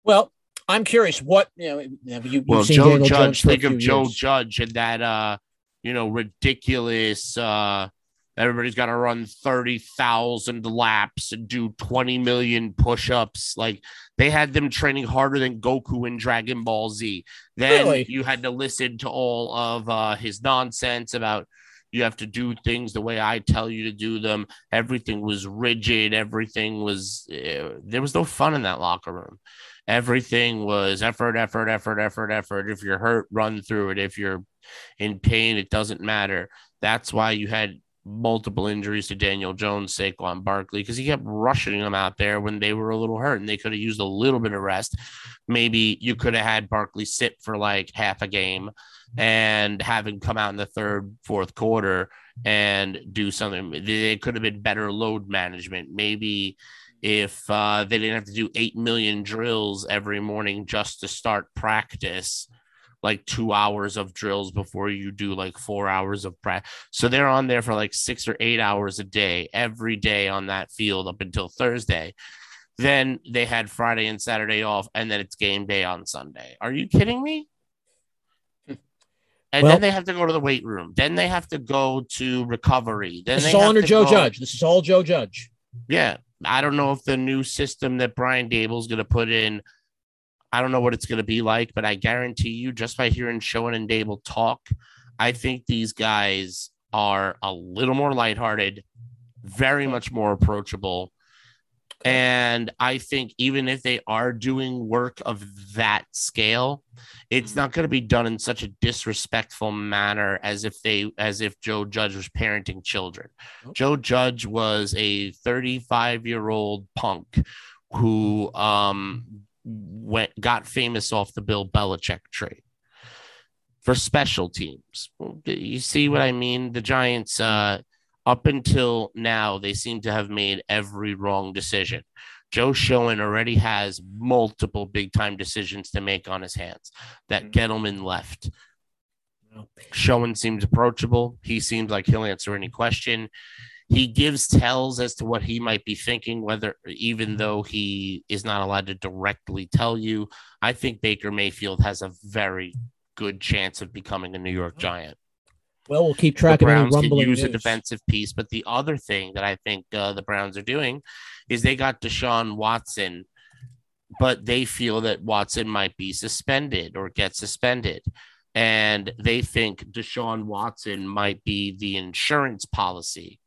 Well, 0.03 0.31
I'm 0.69 0.83
curious 0.83 1.21
what 1.21 1.49
you 1.57 1.67
know. 1.67 2.13
Have 2.13 2.25
You, 2.25 2.45
well, 2.47 2.63
Joe 2.63 2.91
Daniel 2.91 3.07
Judge. 3.07 3.41
Think 3.41 3.63
of 3.63 3.77
Joe 3.79 4.03
years. 4.03 4.13
Judge 4.13 4.59
and 4.59 4.71
that 4.75 5.01
uh, 5.01 5.37
you 5.83 5.93
know, 5.93 6.07
ridiculous. 6.07 7.37
uh 7.37 7.89
Everybody's 8.37 8.75
got 8.75 8.85
to 8.85 8.95
run 8.95 9.25
thirty 9.25 9.79
thousand 9.79 10.65
laps 10.65 11.33
and 11.33 11.45
do 11.45 11.75
twenty 11.77 12.17
million 12.17 12.71
push-ups. 12.71 13.55
Like 13.57 13.83
they 14.17 14.29
had 14.29 14.53
them 14.53 14.69
training 14.69 15.03
harder 15.03 15.39
than 15.39 15.59
Goku 15.59 16.07
in 16.07 16.15
Dragon 16.15 16.63
Ball 16.63 16.89
Z. 16.89 17.25
Then 17.57 17.85
really? 17.85 18.05
you 18.07 18.23
had 18.23 18.43
to 18.43 18.49
listen 18.49 18.97
to 18.99 19.09
all 19.09 19.53
of 19.53 19.89
uh, 19.89 20.15
his 20.15 20.41
nonsense 20.41 21.13
about 21.15 21.49
you 21.91 22.03
have 22.03 22.15
to 22.17 22.25
do 22.25 22.55
things 22.63 22.93
the 22.93 23.01
way 23.01 23.19
I 23.19 23.39
tell 23.39 23.69
you 23.69 23.85
to 23.85 23.91
do 23.91 24.19
them. 24.19 24.45
Everything 24.71 25.19
was 25.21 25.45
rigid. 25.45 26.13
Everything 26.13 26.81
was, 26.83 27.27
uh, 27.31 27.79
there 27.83 28.01
was 28.01 28.13
no 28.13 28.23
fun 28.23 28.53
in 28.53 28.61
that 28.61 28.79
locker 28.79 29.11
room. 29.11 29.39
Everything 29.89 30.65
was 30.65 31.01
effort, 31.01 31.35
effort, 31.35 31.67
effort, 31.67 31.99
effort, 31.99 32.31
effort. 32.31 32.69
If 32.69 32.83
you're 32.83 32.99
hurt, 32.99 33.27
run 33.31 33.63
through 33.63 33.89
it. 33.89 33.97
If 33.97 34.19
you're 34.19 34.43
in 34.99 35.19
pain, 35.19 35.57
it 35.57 35.71
doesn't 35.71 35.99
matter. 35.99 36.47
That's 36.79 37.11
why 37.11 37.31
you 37.31 37.47
had 37.47 37.81
multiple 38.05 38.67
injuries 38.67 39.07
to 39.07 39.15
Daniel 39.15 39.53
Jones, 39.53 39.95
Saquon 39.95 40.43
Barkley, 40.43 40.81
because 40.81 40.97
he 40.97 41.05
kept 41.05 41.23
rushing 41.25 41.79
them 41.79 41.95
out 41.95 42.17
there 42.17 42.39
when 42.39 42.59
they 42.59 42.73
were 42.73 42.91
a 42.91 42.97
little 42.97 43.17
hurt 43.17 43.39
and 43.39 43.49
they 43.49 43.57
could 43.57 43.71
have 43.71 43.81
used 43.81 43.99
a 43.99 44.05
little 44.05 44.39
bit 44.39 44.53
of 44.53 44.61
rest. 44.61 44.95
Maybe 45.47 45.97
you 45.99 46.15
could 46.15 46.35
have 46.35 46.45
had 46.45 46.69
Barkley 46.69 47.05
sit 47.05 47.37
for 47.41 47.57
like 47.57 47.89
half 47.95 48.21
a 48.21 48.27
game 48.27 48.69
and 49.17 49.81
have 49.81 50.05
him 50.05 50.19
come 50.19 50.37
out 50.37 50.51
in 50.51 50.57
the 50.57 50.67
third, 50.67 51.15
fourth 51.23 51.55
quarter 51.55 52.09
and 52.45 52.99
do 53.11 53.31
something. 53.31 53.73
It 53.73 54.21
could 54.21 54.35
have 54.35 54.43
been 54.43 54.61
better 54.61 54.91
load 54.91 55.27
management. 55.27 55.89
Maybe 55.91 56.57
if 57.01 57.49
uh, 57.49 57.83
they 57.85 57.97
didn't 57.97 58.15
have 58.15 58.25
to 58.25 58.33
do 58.33 58.49
8 58.55 58.75
million 58.75 59.23
drills 59.23 59.85
every 59.87 60.19
morning 60.19 60.65
just 60.65 60.99
to 61.01 61.07
start 61.07 61.53
practice 61.55 62.47
like 63.01 63.25
two 63.25 63.53
hours 63.53 63.95
of 63.95 64.13
drills 64.13 64.51
before 64.51 64.89
you 64.89 65.09
do 65.11 65.33
like 65.33 65.57
four 65.57 65.87
hours 65.87 66.25
of 66.25 66.39
practice. 66.41 66.69
So 66.91 67.07
they're 67.07 67.29
on 67.29 67.47
there 67.47 67.61
for 67.61 67.73
like 67.73 67.93
six 67.93 68.27
or 68.27 68.35
eight 68.41 68.59
hours 68.59 68.99
a 68.99 69.05
day, 69.05 69.47
every 69.53 69.95
day 69.95 70.27
on 70.27 70.47
that 70.47 70.69
field 70.71 71.07
up 71.07 71.21
until 71.21 71.47
Thursday. 71.47 72.13
Then 72.77 73.19
they 73.29 73.45
had 73.45 73.69
Friday 73.71 74.07
and 74.07 74.21
Saturday 74.21 74.63
off, 74.63 74.87
and 74.93 75.09
then 75.09 75.21
it's 75.21 75.35
game 75.35 75.65
day 75.65 75.85
on 75.85 76.05
Sunday. 76.05 76.57
Are 76.59 76.71
you 76.73 76.87
kidding 76.87 77.23
me? 77.23 77.47
And 79.51 79.63
Well- 79.63 79.71
then 79.71 79.81
they 79.81 79.91
have 79.91 80.03
to 80.03 80.13
go 80.13 80.25
to 80.25 80.33
the 80.33 80.39
weight 80.39 80.63
room. 80.63 80.93
Then 80.95 81.15
they 81.15 81.27
have 81.27 81.47
to 81.49 81.57
go 81.57 82.05
to 82.17 82.45
recovery. 82.45 83.23
Then 83.25 83.37
This 83.37 83.47
is 83.47 83.53
all 83.55 83.63
under 83.63 83.81
Joe 83.81 84.03
go- 84.03 84.11
Judge. 84.11 84.39
This 84.39 84.53
is 84.53 84.61
all 84.61 84.81
Joe 84.81 85.03
Judge. 85.03 85.49
Yeah. 85.87 86.17
I 86.45 86.61
don't 86.61 86.77
know 86.77 86.91
if 86.91 87.03
the 87.03 87.17
new 87.17 87.43
system 87.43 87.97
that 87.97 88.15
Brian 88.15 88.49
Daboll's 88.49 88.87
going 88.87 88.99
to 88.99 89.05
put 89.05 89.29
in, 89.29 89.61
I 90.51 90.61
don't 90.61 90.71
know 90.71 90.81
what 90.81 90.93
it's 90.93 91.05
going 91.05 91.17
to 91.17 91.23
be 91.23 91.41
like, 91.41 91.73
but 91.75 91.85
I 91.85 91.95
guarantee 91.95 92.49
you, 92.51 92.71
just 92.71 92.97
by 92.97 93.09
hearing 93.09 93.39
Schoen 93.39 93.73
and 93.73 93.89
Daboll 93.89 94.23
talk, 94.23 94.61
I 95.19 95.31
think 95.31 95.65
these 95.65 95.93
guys 95.93 96.69
are 96.93 97.37
a 97.43 97.53
little 97.53 97.93
more 97.93 98.13
lighthearted, 98.13 98.83
very 99.43 99.85
much 99.85 100.11
more 100.11 100.31
approachable. 100.31 101.11
And 102.05 102.71
I 102.79 102.97
think 102.97 103.33
even 103.37 103.67
if 103.67 103.81
they 103.81 103.99
are 104.07 104.31
doing 104.31 104.87
work 104.87 105.21
of 105.25 105.43
that 105.73 106.05
scale, 106.11 106.83
it's 107.29 107.55
not 107.55 107.73
going 107.73 107.83
to 107.83 107.89
be 107.89 108.01
done 108.01 108.25
in 108.25 108.39
such 108.39 108.63
a 108.63 108.69
disrespectful 108.81 109.71
manner 109.71 110.39
as 110.41 110.63
if 110.63 110.81
they 110.81 111.11
as 111.17 111.41
if 111.41 111.59
Joe 111.59 111.83
Judge 111.83 112.15
was 112.15 112.29
parenting 112.29 112.83
children. 112.83 113.29
Nope. 113.65 113.75
Joe 113.75 113.95
Judge 113.97 114.45
was 114.45 114.95
a 114.97 115.31
35 115.31 116.25
year 116.25 116.49
old 116.49 116.87
punk 116.95 117.27
who 117.91 118.53
um 118.53 119.25
went 119.65 120.31
got 120.39 120.65
famous 120.65 121.11
off 121.11 121.33
the 121.33 121.41
Bill 121.41 121.67
Belichick 121.67 122.21
trade 122.31 122.61
for 123.81 123.93
special 123.93 124.49
teams. 124.49 125.09
You 125.45 125.79
see 125.79 126.07
what 126.07 126.21
I 126.21 126.31
mean? 126.31 126.71
The 126.71 126.81
Giants 126.81 127.39
uh 127.41 127.81
up 128.29 128.45
until 128.45 129.11
now, 129.15 129.57
they 129.57 129.73
seem 129.73 130.01
to 130.01 130.11
have 130.11 130.29
made 130.29 130.61
every 130.69 131.15
wrong 131.15 131.51
decision. 131.51 132.03
Joe 132.51 132.73
Schoen 132.73 133.19
already 133.19 133.55
has 133.55 134.01
multiple 134.17 134.85
big 134.85 135.11
time 135.13 135.35
decisions 135.35 135.89
to 135.91 136.01
make 136.01 136.29
on 136.29 136.43
his 136.43 136.53
hands. 136.53 136.91
That 137.29 137.45
Mhm. 137.45 137.51
Gettleman 137.51 138.03
left. 138.03 138.51
No. 139.51 139.67
Schoen 139.91 140.35
seems 140.35 140.63
approachable. 140.63 141.39
He 141.41 141.59
seems 141.59 141.89
like 141.89 142.05
he'll 142.05 142.23
answer 142.23 142.55
any 142.55 142.69
question. 142.69 143.29
He 143.87 144.05
gives 144.05 144.47
tells 144.47 144.99
as 144.99 145.15
to 145.15 145.25
what 145.25 145.41
he 145.43 145.59
might 145.59 145.83
be 145.83 145.95
thinking, 145.95 146.43
whether 146.43 146.75
even 146.85 147.37
though 147.37 147.63
he 147.63 148.23
is 148.29 148.45
not 148.45 148.61
allowed 148.61 148.87
to 148.87 148.93
directly 148.93 149.65
tell 149.65 149.97
you. 149.97 150.29
I 150.61 150.73
think 150.73 151.01
Baker 151.01 151.31
Mayfield 151.31 151.81
has 151.81 152.03
a 152.03 152.13
very 152.23 152.75
good 153.15 153.41
chance 153.41 153.81
of 153.81 153.91
becoming 153.91 154.35
a 154.35 154.39
New 154.39 154.51
York 154.51 154.77
Giant 154.77 155.17
Well, 155.89 156.05
we'll 156.05 156.13
keep 156.13 156.37
track 156.37 156.59
the 156.59 156.65
of 156.65 156.71
any 156.71 156.81
Browns 156.81 156.95
rumbling 156.95 157.27
use 157.29 157.43
a 157.43 157.49
defensive 157.49 157.99
piece. 158.07 158.31
But 158.31 158.49
the 158.49 158.63
other 158.67 158.95
thing 158.95 159.31
that 159.33 159.43
I 159.43 159.57
think 159.65 159.85
uh, 159.93 160.13
the 160.13 160.21
Browns 160.21 160.55
are 160.55 160.61
doing 160.61 161.01
is 161.49 161.61
they 161.63 161.75
got 161.75 161.99
Deshaun 161.99 162.55
Watson, 162.55 163.25
but 164.19 164.45
they 164.45 164.65
feel 164.65 165.01
that 165.01 165.23
Watson 165.23 165.67
might 165.67 165.97
be 165.97 166.13
suspended 166.13 166.95
or 166.95 167.09
get 167.09 167.35
suspended. 167.35 168.03
And 168.53 169.11
they 169.19 169.41
think 169.41 169.83
Deshaun 169.91 170.43
Watson 170.45 171.07
might 171.07 171.43
be 171.43 171.75
the 171.77 171.97
insurance 171.97 172.65
policy 172.65 173.39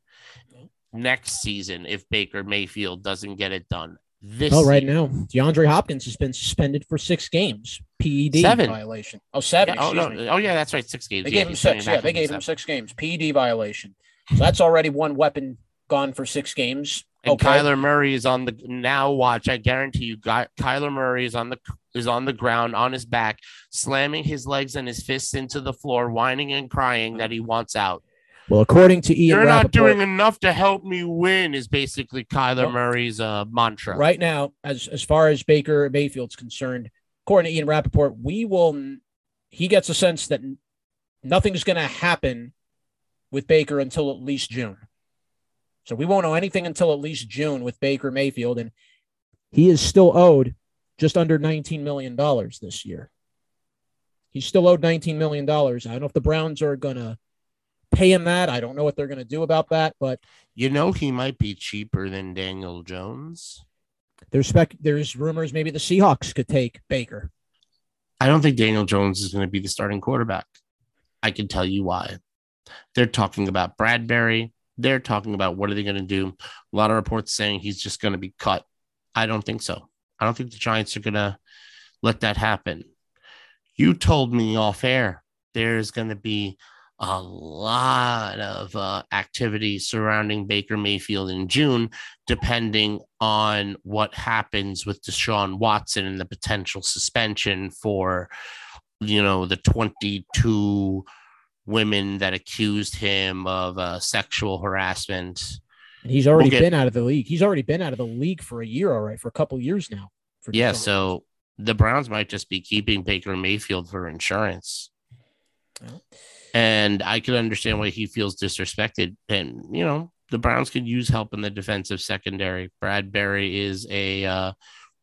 next 0.93 1.43
season 1.43 1.87
if 1.87 2.09
Baker 2.11 2.45
Mayfield 2.45 3.03
doesn't 3.03 3.37
get 3.37 3.53
it 3.53 3.69
done. 3.69 3.97
This 4.21 4.53
Oh, 4.53 4.65
right 4.65 4.83
season. 4.83 4.95
now, 4.95 5.07
DeAndre 5.33 5.67
Hopkins 5.67 6.05
has 6.05 6.17
been 6.17 6.33
suspended 6.33 6.85
for 6.89 6.99
six 6.99 7.29
games. 7.29 7.81
PED 8.03 8.41
Seven. 8.41 8.71
violation. 8.71 9.21
Oh, 9.33 9.41
seven. 9.41 9.75
Yeah, 9.75 9.85
oh, 9.89 9.93
no. 9.93 10.09
me. 10.11 10.29
oh, 10.29 10.37
yeah, 10.39 10.55
that's 10.55 10.75
right. 10.75 10.89
Six 10.89 11.07
games. 11.09 11.25
They 11.25 11.31
Yeah, 11.31 11.41
gave 11.41 11.49
him 11.49 11.57
six. 11.57 11.87
Yeah, 11.87 12.01
they 12.01 12.13
gave 12.13 12.25
him 12.31 12.41
seven. 12.41 12.41
six 12.43 12.65
games. 12.65 12.93
PED 12.93 13.33
violation. 13.33 13.95
So 14.31 14.37
that's 14.37 14.61
already 14.61 14.89
one 14.91 15.15
weapon 15.17 15.59
gone 15.89 16.13
for 16.13 16.25
six 16.27 16.55
games. 16.55 17.05
And 17.25 17.35
Okay. 17.35 17.47
Kyler 17.47 17.79
Murray 17.79 18.15
is 18.15 18.27
on 18.27 18.45
the 18.47 18.57
now. 18.67 19.13
Watch, 19.13 19.49
I 19.49 19.57
guarantee 19.57 20.07
you, 20.07 20.17
Ky- 20.17 20.49
Kyler 20.59 20.93
Murray 20.93 21.25
is 21.25 21.35
on 21.37 21.51
the 21.51 21.59
is 21.95 22.07
on 22.09 22.25
the 22.25 22.33
ground 22.33 22.75
on 22.75 22.93
his 22.93 23.05
back, 23.05 23.39
slamming 23.71 24.25
his 24.25 24.47
legs 24.47 24.75
and 24.77 24.89
his 24.89 25.03
fists 25.03 25.35
into 25.35 25.61
the 25.61 25.73
floor, 25.73 26.11
whining 26.11 26.53
and 26.53 26.69
crying 26.71 27.19
that 27.19 27.31
he 27.31 27.39
wants 27.39 27.77
out. 27.77 28.03
Well, 28.49 28.61
according 28.61 29.03
to 29.03 29.17
Ian 29.17 29.39
You're 29.39 29.47
not 29.47 29.71
doing 29.71 30.01
enough 30.01 30.41
to 30.41 30.53
help 30.53 30.83
me 30.85 31.05
win. 31.05 31.55
Is 31.55 31.69
basically 31.69 32.25
Kyler 32.25 32.63
Nope. 32.65 32.73
Murray's 32.73 33.21
uh, 33.21 33.45
mantra. 33.51 33.97
right 33.97 34.19
now, 34.19 34.53
as 34.65 34.89
as 34.89 35.03
far 35.05 35.29
as 35.29 35.45
Baker 35.45 35.89
Mayfield's 35.91 36.35
concerned, 36.35 36.91
according 37.25 37.51
to 37.51 37.57
Ian 37.57 37.67
Rapoport, 37.67 38.17
we 38.21 38.45
will. 38.45 38.97
He 39.49 39.69
gets 39.69 39.89
a 39.89 39.95
sense 39.95 40.29
that 40.29 40.41
nothing's 41.23 41.65
going 41.65 41.77
to 41.77 41.83
happen 41.83 42.53
with 43.31 43.47
Baker 43.47 43.81
until 43.81 44.11
at 44.11 44.23
least 44.23 44.51
June. 44.51 44.77
So 45.85 45.95
we 45.95 46.07
won't 46.07 46.25
know 46.25 46.35
anything 46.35 46.67
until 46.67 46.93
at 46.93 47.01
least 47.01 47.29
June 47.29 47.63
with 47.63 47.81
Baker 47.81 48.11
Mayfield, 48.11 48.59
and 48.59 48.71
he 49.51 49.69
is 49.69 49.81
still 49.81 50.17
owed 50.17 50.55
just 50.99 51.17
under 51.19 51.39
nineteen 51.39 51.85
million 51.85 52.17
dollars 52.17 52.59
this 52.61 52.85
year. 52.85 53.11
He's 54.31 54.47
still 54.47 54.69
owed 54.69 54.81
nineteen 54.81 55.19
million 55.19 55.45
dollars. 55.45 55.87
I 55.87 55.91
don't 55.91 56.01
know 56.01 56.07
if 56.07 56.13
the 56.13 56.21
Browns 56.21 56.63
are 56.63 56.77
going 56.77 56.97
to 56.97 57.19
pay 57.91 58.13
him 58.13 58.25
that. 58.25 58.49
I 58.49 58.61
don't 58.61 58.77
know 58.77 58.85
what 58.85 58.97
they're 58.97 59.07
going 59.09 59.19
to 59.19 59.25
do 59.25 59.43
about 59.43 59.69
that, 59.71 59.95
but 60.01 60.21
You 60.55 60.71
know 60.71 60.93
he 60.93 61.13
might 61.13 61.37
be 61.39 61.55
cheaper 61.55 62.09
than 62.09 62.33
Daniel 62.33 62.83
Jones. 62.83 63.65
There's 64.31 64.49
spec. 64.49 64.75
There's 64.81 65.17
rumors 65.17 65.53
maybe 65.53 65.71
the 65.71 65.79
Seahawks 65.79 66.35
could 66.35 66.49
take 66.49 66.81
Baker. 66.89 67.31
I 68.21 68.27
don't 68.27 68.41
think 68.41 68.57
Daniel 68.57 68.85
Jones 68.85 69.21
is 69.21 69.33
going 69.33 69.47
to 69.47 69.51
be 69.51 69.59
the 69.59 69.69
starting 69.69 70.01
quarterback. 70.01 70.47
I 71.23 71.31
can 71.31 71.49
tell 71.49 71.65
you 71.65 71.85
why. 71.85 72.19
They're 72.95 73.07
talking 73.07 73.49
about 73.49 73.77
Bradberry. 73.77 74.53
They're 74.79 75.01
talking 75.01 75.35
about 75.35 75.57
what 75.57 75.71
are 75.71 75.75
they 75.75 75.83
going 75.83 75.97
to 75.97 76.03
do. 76.03 76.35
A 76.73 76.77
lot 76.77 76.91
of 76.91 76.97
reports 76.97 77.35
saying 77.35 77.61
he's 77.61 77.81
just 77.81 78.01
going 78.01 78.13
to 78.13 78.19
be 78.19 78.35
cut. 78.39 78.65
I 79.15 79.27
don't 79.27 79.43
think 79.45 79.63
so. 79.63 79.89
I 80.19 80.25
don't 80.25 80.37
think 80.37 80.53
the 80.53 80.59
Giants 80.59 80.97
are 80.97 81.01
going 81.01 81.15
to 81.15 81.37
let 82.03 82.21
that 82.21 82.37
happen. 82.37 82.85
You 83.77 83.95
told 83.95 84.33
me 84.33 84.57
off 84.57 84.85
air 84.85 85.23
there's 85.55 85.91
going 85.91 86.09
to 86.09 86.17
be 86.17 86.59
a 87.05 87.21
lot 87.21 88.39
of 88.39 88.75
uh, 88.77 89.03
activity 89.13 89.79
surrounding 89.81 90.47
Baker 90.47 90.77
Mayfield 90.77 91.31
in 91.31 91.49
June, 91.49 91.91
depending 92.29 93.01
on 93.21 93.77
what 93.83 94.15
happens 94.15 94.87
with 94.87 95.03
Deshaun 95.03 95.59
Watson 95.59 96.07
and 96.07 96.21
the 96.21 96.25
potential 96.25 96.81
suspension 96.81 97.71
for, 97.71 98.31
you 99.01 99.21
know, 99.21 99.47
the 99.47 99.57
22 99.57 101.05
women 101.67 102.19
that 102.19 102.35
accused 102.35 102.95
him 102.95 103.49
of 103.49 103.79
uh, 103.79 103.99
sexual 103.99 104.61
harassment. 104.63 105.43
And 106.05 106.13
he's 106.13 106.29
already 106.29 106.51
We'll 106.51 106.61
get- 106.61 106.67
been 106.71 106.75
out 106.75 106.87
of 106.87 106.93
the 106.93 107.03
league. 107.03 107.27
He's 107.27 107.43
already 107.43 107.63
been 107.63 107.83
out 107.83 107.93
of 107.93 107.99
the 107.99 108.07
league 108.07 108.43
for 108.43 108.63
a 108.63 108.67
year, 108.67 108.93
all 108.93 109.01
right, 109.01 109.19
for 109.19 109.29
a 109.29 109.33
couple 109.33 109.61
years 109.61 109.91
now. 109.91 110.11
Yeah, 110.53 110.71
Deshaun 110.71 110.77
so 110.77 111.25
the 111.59 111.75
Browns 111.75 112.09
might 112.09 112.29
just 112.29 112.49
be 112.49 112.61
keeping 112.61 113.03
Baker 113.03 113.37
Mayfield 113.37 113.91
for 113.91 114.09
insurance. 114.09 114.91
Well. 115.81 116.03
And 116.55 117.03
I 117.03 117.21
could 117.21 117.35
understand 117.35 117.79
why 117.79 117.89
he 117.89 118.07
feels 118.07 118.37
disrespected. 118.37 119.17
And, 119.29 119.75
you 119.75 119.85
know, 119.85 120.13
the 120.31 120.39
Browns 120.39 120.71
could 120.71 120.87
use 120.87 121.09
help 121.09 121.33
in 121.33 121.41
the 121.41 121.51
defensive 121.51 122.01
secondary. 122.01 122.71
Bradberry 122.83 123.55
is 123.55 123.87
a 123.91 124.25
uh, 124.25 124.53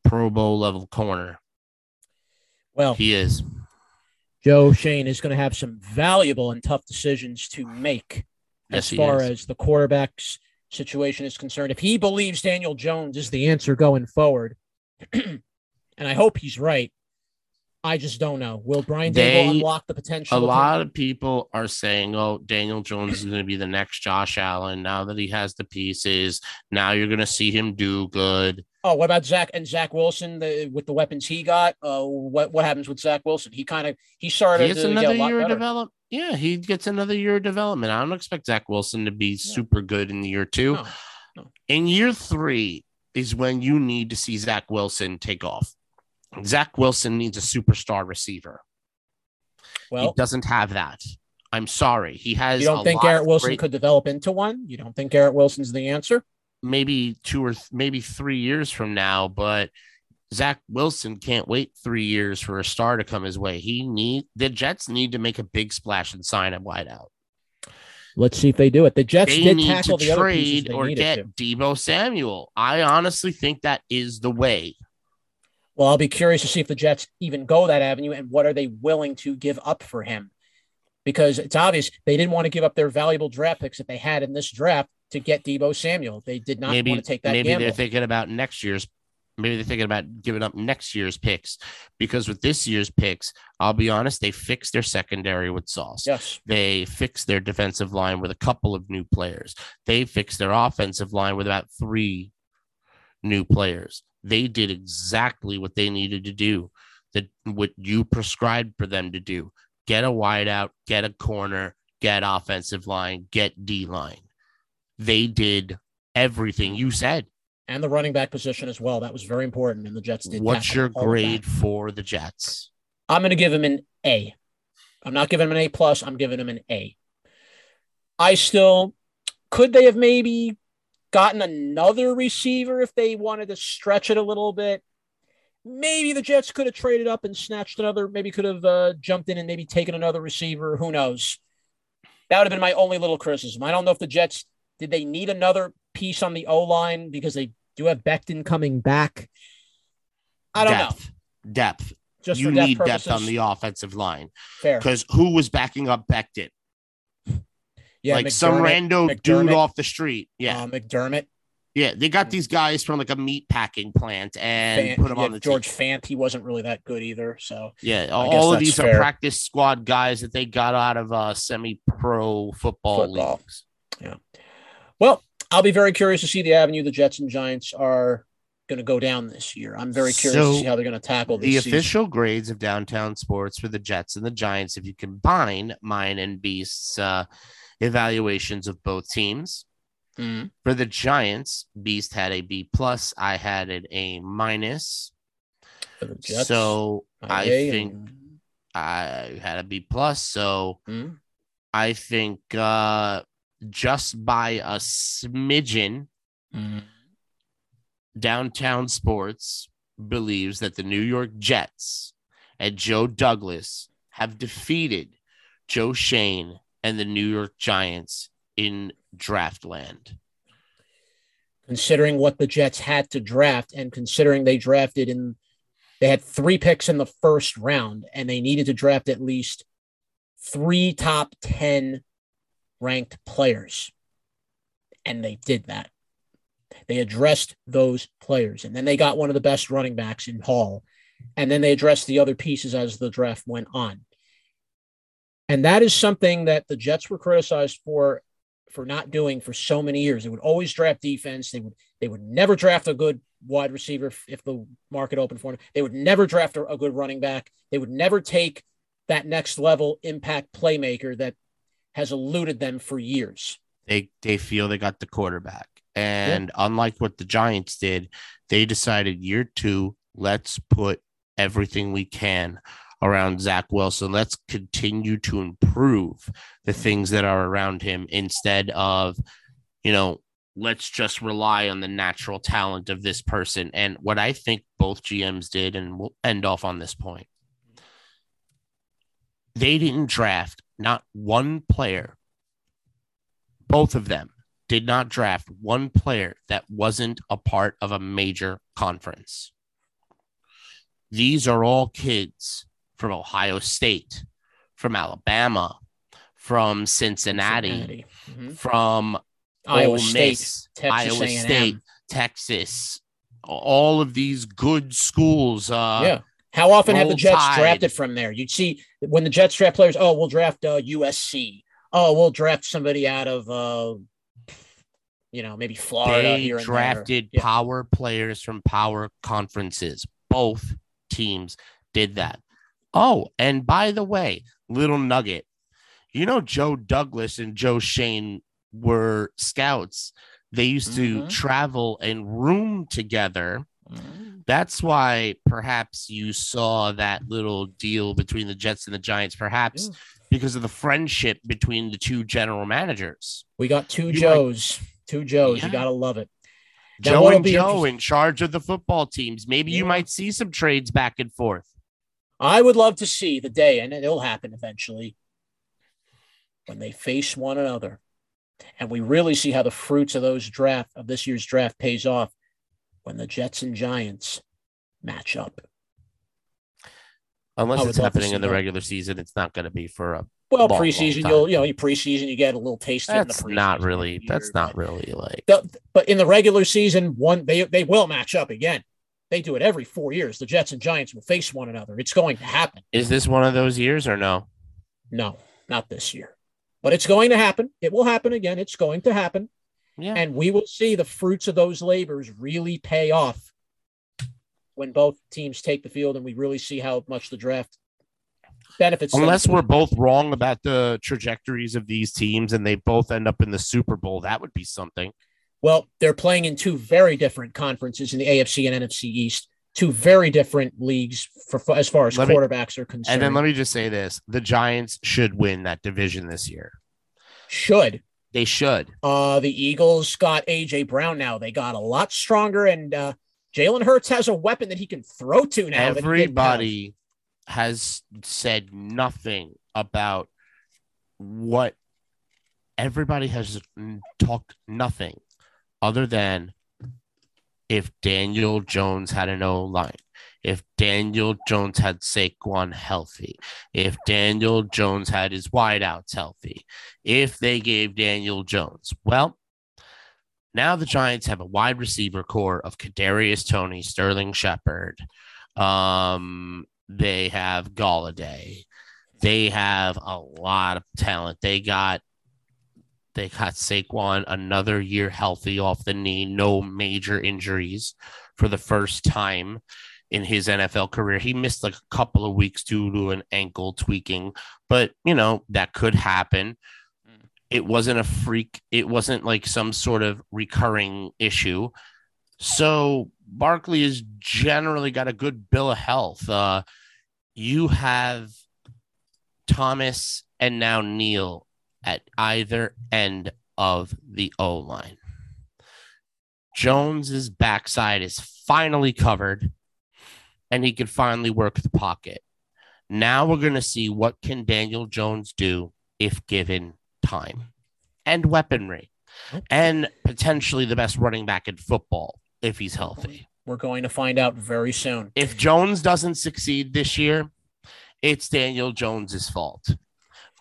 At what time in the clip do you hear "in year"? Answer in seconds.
40.09-40.45, 41.67-42.13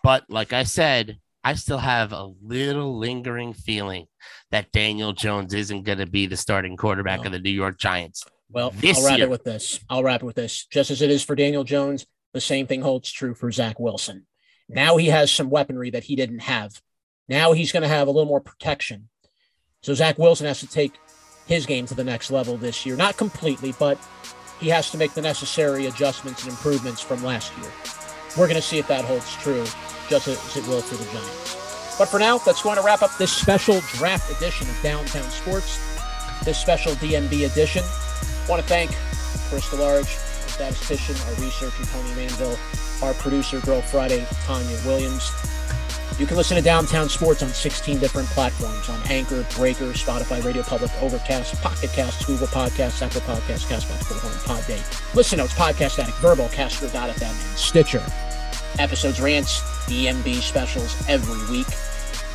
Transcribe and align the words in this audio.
But 0.03 0.25
like 0.29 0.53
I 0.53 0.63
said, 0.63 1.19
I 1.43 1.53
still 1.55 1.77
have 1.77 2.11
a 2.11 2.31
little 2.43 2.97
lingering 2.97 3.53
feeling 3.53 4.07
that 4.51 4.71
Daniel 4.71 5.13
Jones 5.13 5.53
isn't 5.53 5.83
going 5.83 5.99
to 5.99 6.05
be 6.05 6.25
the 6.25 6.37
starting 6.37 6.75
quarterback 6.75 7.21
No. 7.21 7.27
of 7.27 7.31
the 7.31 7.39
New 7.39 7.49
York 7.49 7.77
Giants. 7.79 8.25
Well, 8.51 8.73
I'll 8.83 9.03
wrap 9.05 9.17
year. 9.17 9.27
it 9.27 9.29
with 9.29 9.43
this. 9.43 9.79
I'll 9.89 10.03
wrap 10.03 10.21
it 10.21 10.25
with 10.25 10.35
this. 10.35 10.65
Just 10.65 10.91
as 10.91 11.01
it 11.01 11.09
is 11.09 11.23
for 11.23 11.35
Daniel 11.35 11.63
Jones, 11.63 12.05
the 12.33 12.41
same 12.41 12.67
thing 12.67 12.81
holds 12.81 13.11
true 13.11 13.33
for 13.33 13.51
Zach 13.51 13.79
Wilson. 13.79 14.25
Now 14.67 14.97
he 14.97 15.07
has 15.07 15.31
some 15.31 15.49
weaponry 15.49 15.89
that 15.91 16.03
he 16.03 16.15
didn't 16.15 16.39
have. 16.39 16.81
Now 17.27 17.53
he's 17.53 17.71
going 17.71 17.83
to 17.83 17.89
have 17.89 18.07
a 18.07 18.11
little 18.11 18.27
more 18.27 18.41
protection. 18.41 19.09
So 19.81 19.93
Zach 19.93 20.17
Wilson 20.17 20.45
has 20.47 20.59
to 20.59 20.67
take 20.67 20.93
his 21.47 21.65
game 21.65 21.85
to 21.87 21.95
the 21.95 22.03
next 22.03 22.31
level 22.31 22.57
this 22.57 22.85
year. 22.85 22.95
Not 22.95 23.17
completely, 23.17 23.73
but 23.79 23.97
he 24.59 24.69
has 24.69 24.91
to 24.91 24.97
make 24.97 25.13
the 25.13 25.21
necessary 25.21 25.85
adjustments 25.85 26.43
and 26.43 26.51
improvements 26.51 27.01
from 27.01 27.23
last 27.23 27.55
year. 27.57 27.71
We're 28.37 28.47
going 28.47 28.55
to 28.55 28.61
see 28.61 28.77
if 28.77 28.87
that 28.87 29.05
holds 29.05 29.35
true, 29.37 29.65
just 30.07 30.27
as 30.27 30.57
it 30.57 30.67
will 30.67 30.81
for 30.81 30.95
the 30.95 31.05
Giants. 31.11 31.95
But 31.97 32.07
for 32.07 32.19
now, 32.19 32.37
that's 32.37 32.61
going 32.61 32.77
to 32.77 32.83
wrap 32.83 33.01
up 33.01 33.17
this 33.17 33.31
special 33.31 33.81
draft 33.81 34.31
edition 34.31 34.69
of 34.69 34.81
Downtown 34.81 35.29
Sports, 35.29 35.79
this 36.45 36.57
special 36.57 36.93
DMB 36.93 37.51
edition. 37.51 37.83
want 38.47 38.61
to 38.61 38.67
thank 38.67 38.91
Chris 39.49 39.65
DeLarge, 39.67 40.43
our 40.43 40.49
statistician, 40.49 41.15
our 41.27 41.43
researcher, 41.43 41.83
Tony 41.91 42.15
Manville, 42.15 42.57
our 43.03 43.13
producer, 43.15 43.59
Girl 43.61 43.81
Friday, 43.81 44.25
Tanya 44.45 44.77
Williams. 44.85 45.31
You 46.17 46.25
can 46.25 46.35
listen 46.35 46.57
to 46.57 46.63
Downtown 46.63 47.07
Sports 47.07 47.43
on 47.43 47.49
16 47.49 47.99
different 47.99 48.27
platforms 48.29 48.89
on 48.89 48.99
Anchor, 49.09 49.45
Breaker, 49.55 49.93
Spotify, 49.93 50.43
Radio 50.43 50.63
Public, 50.63 50.91
Overcast, 51.01 51.61
Pocket 51.61 51.91
Casts, 51.91 52.25
Google 52.25 52.47
Podcasts, 52.47 53.01
Apple 53.01 53.21
Podcasts, 53.21 53.65
Castbox, 53.67 54.03
Bullhorn, 54.03 54.35
Podday, 54.45 54.81
Listen 55.15 55.37
Notes, 55.37 55.53
Podcast 55.53 55.97
Addict, 55.99 56.17
Verbal, 56.17 56.49
Castro.fm, 56.49 57.21
and 57.21 57.57
Stitcher. 57.57 58.03
Episodes, 58.79 59.21
rants, 59.21 59.61
DMB 59.87 60.41
specials 60.41 60.93
every 61.07 61.39
week. 61.55 61.67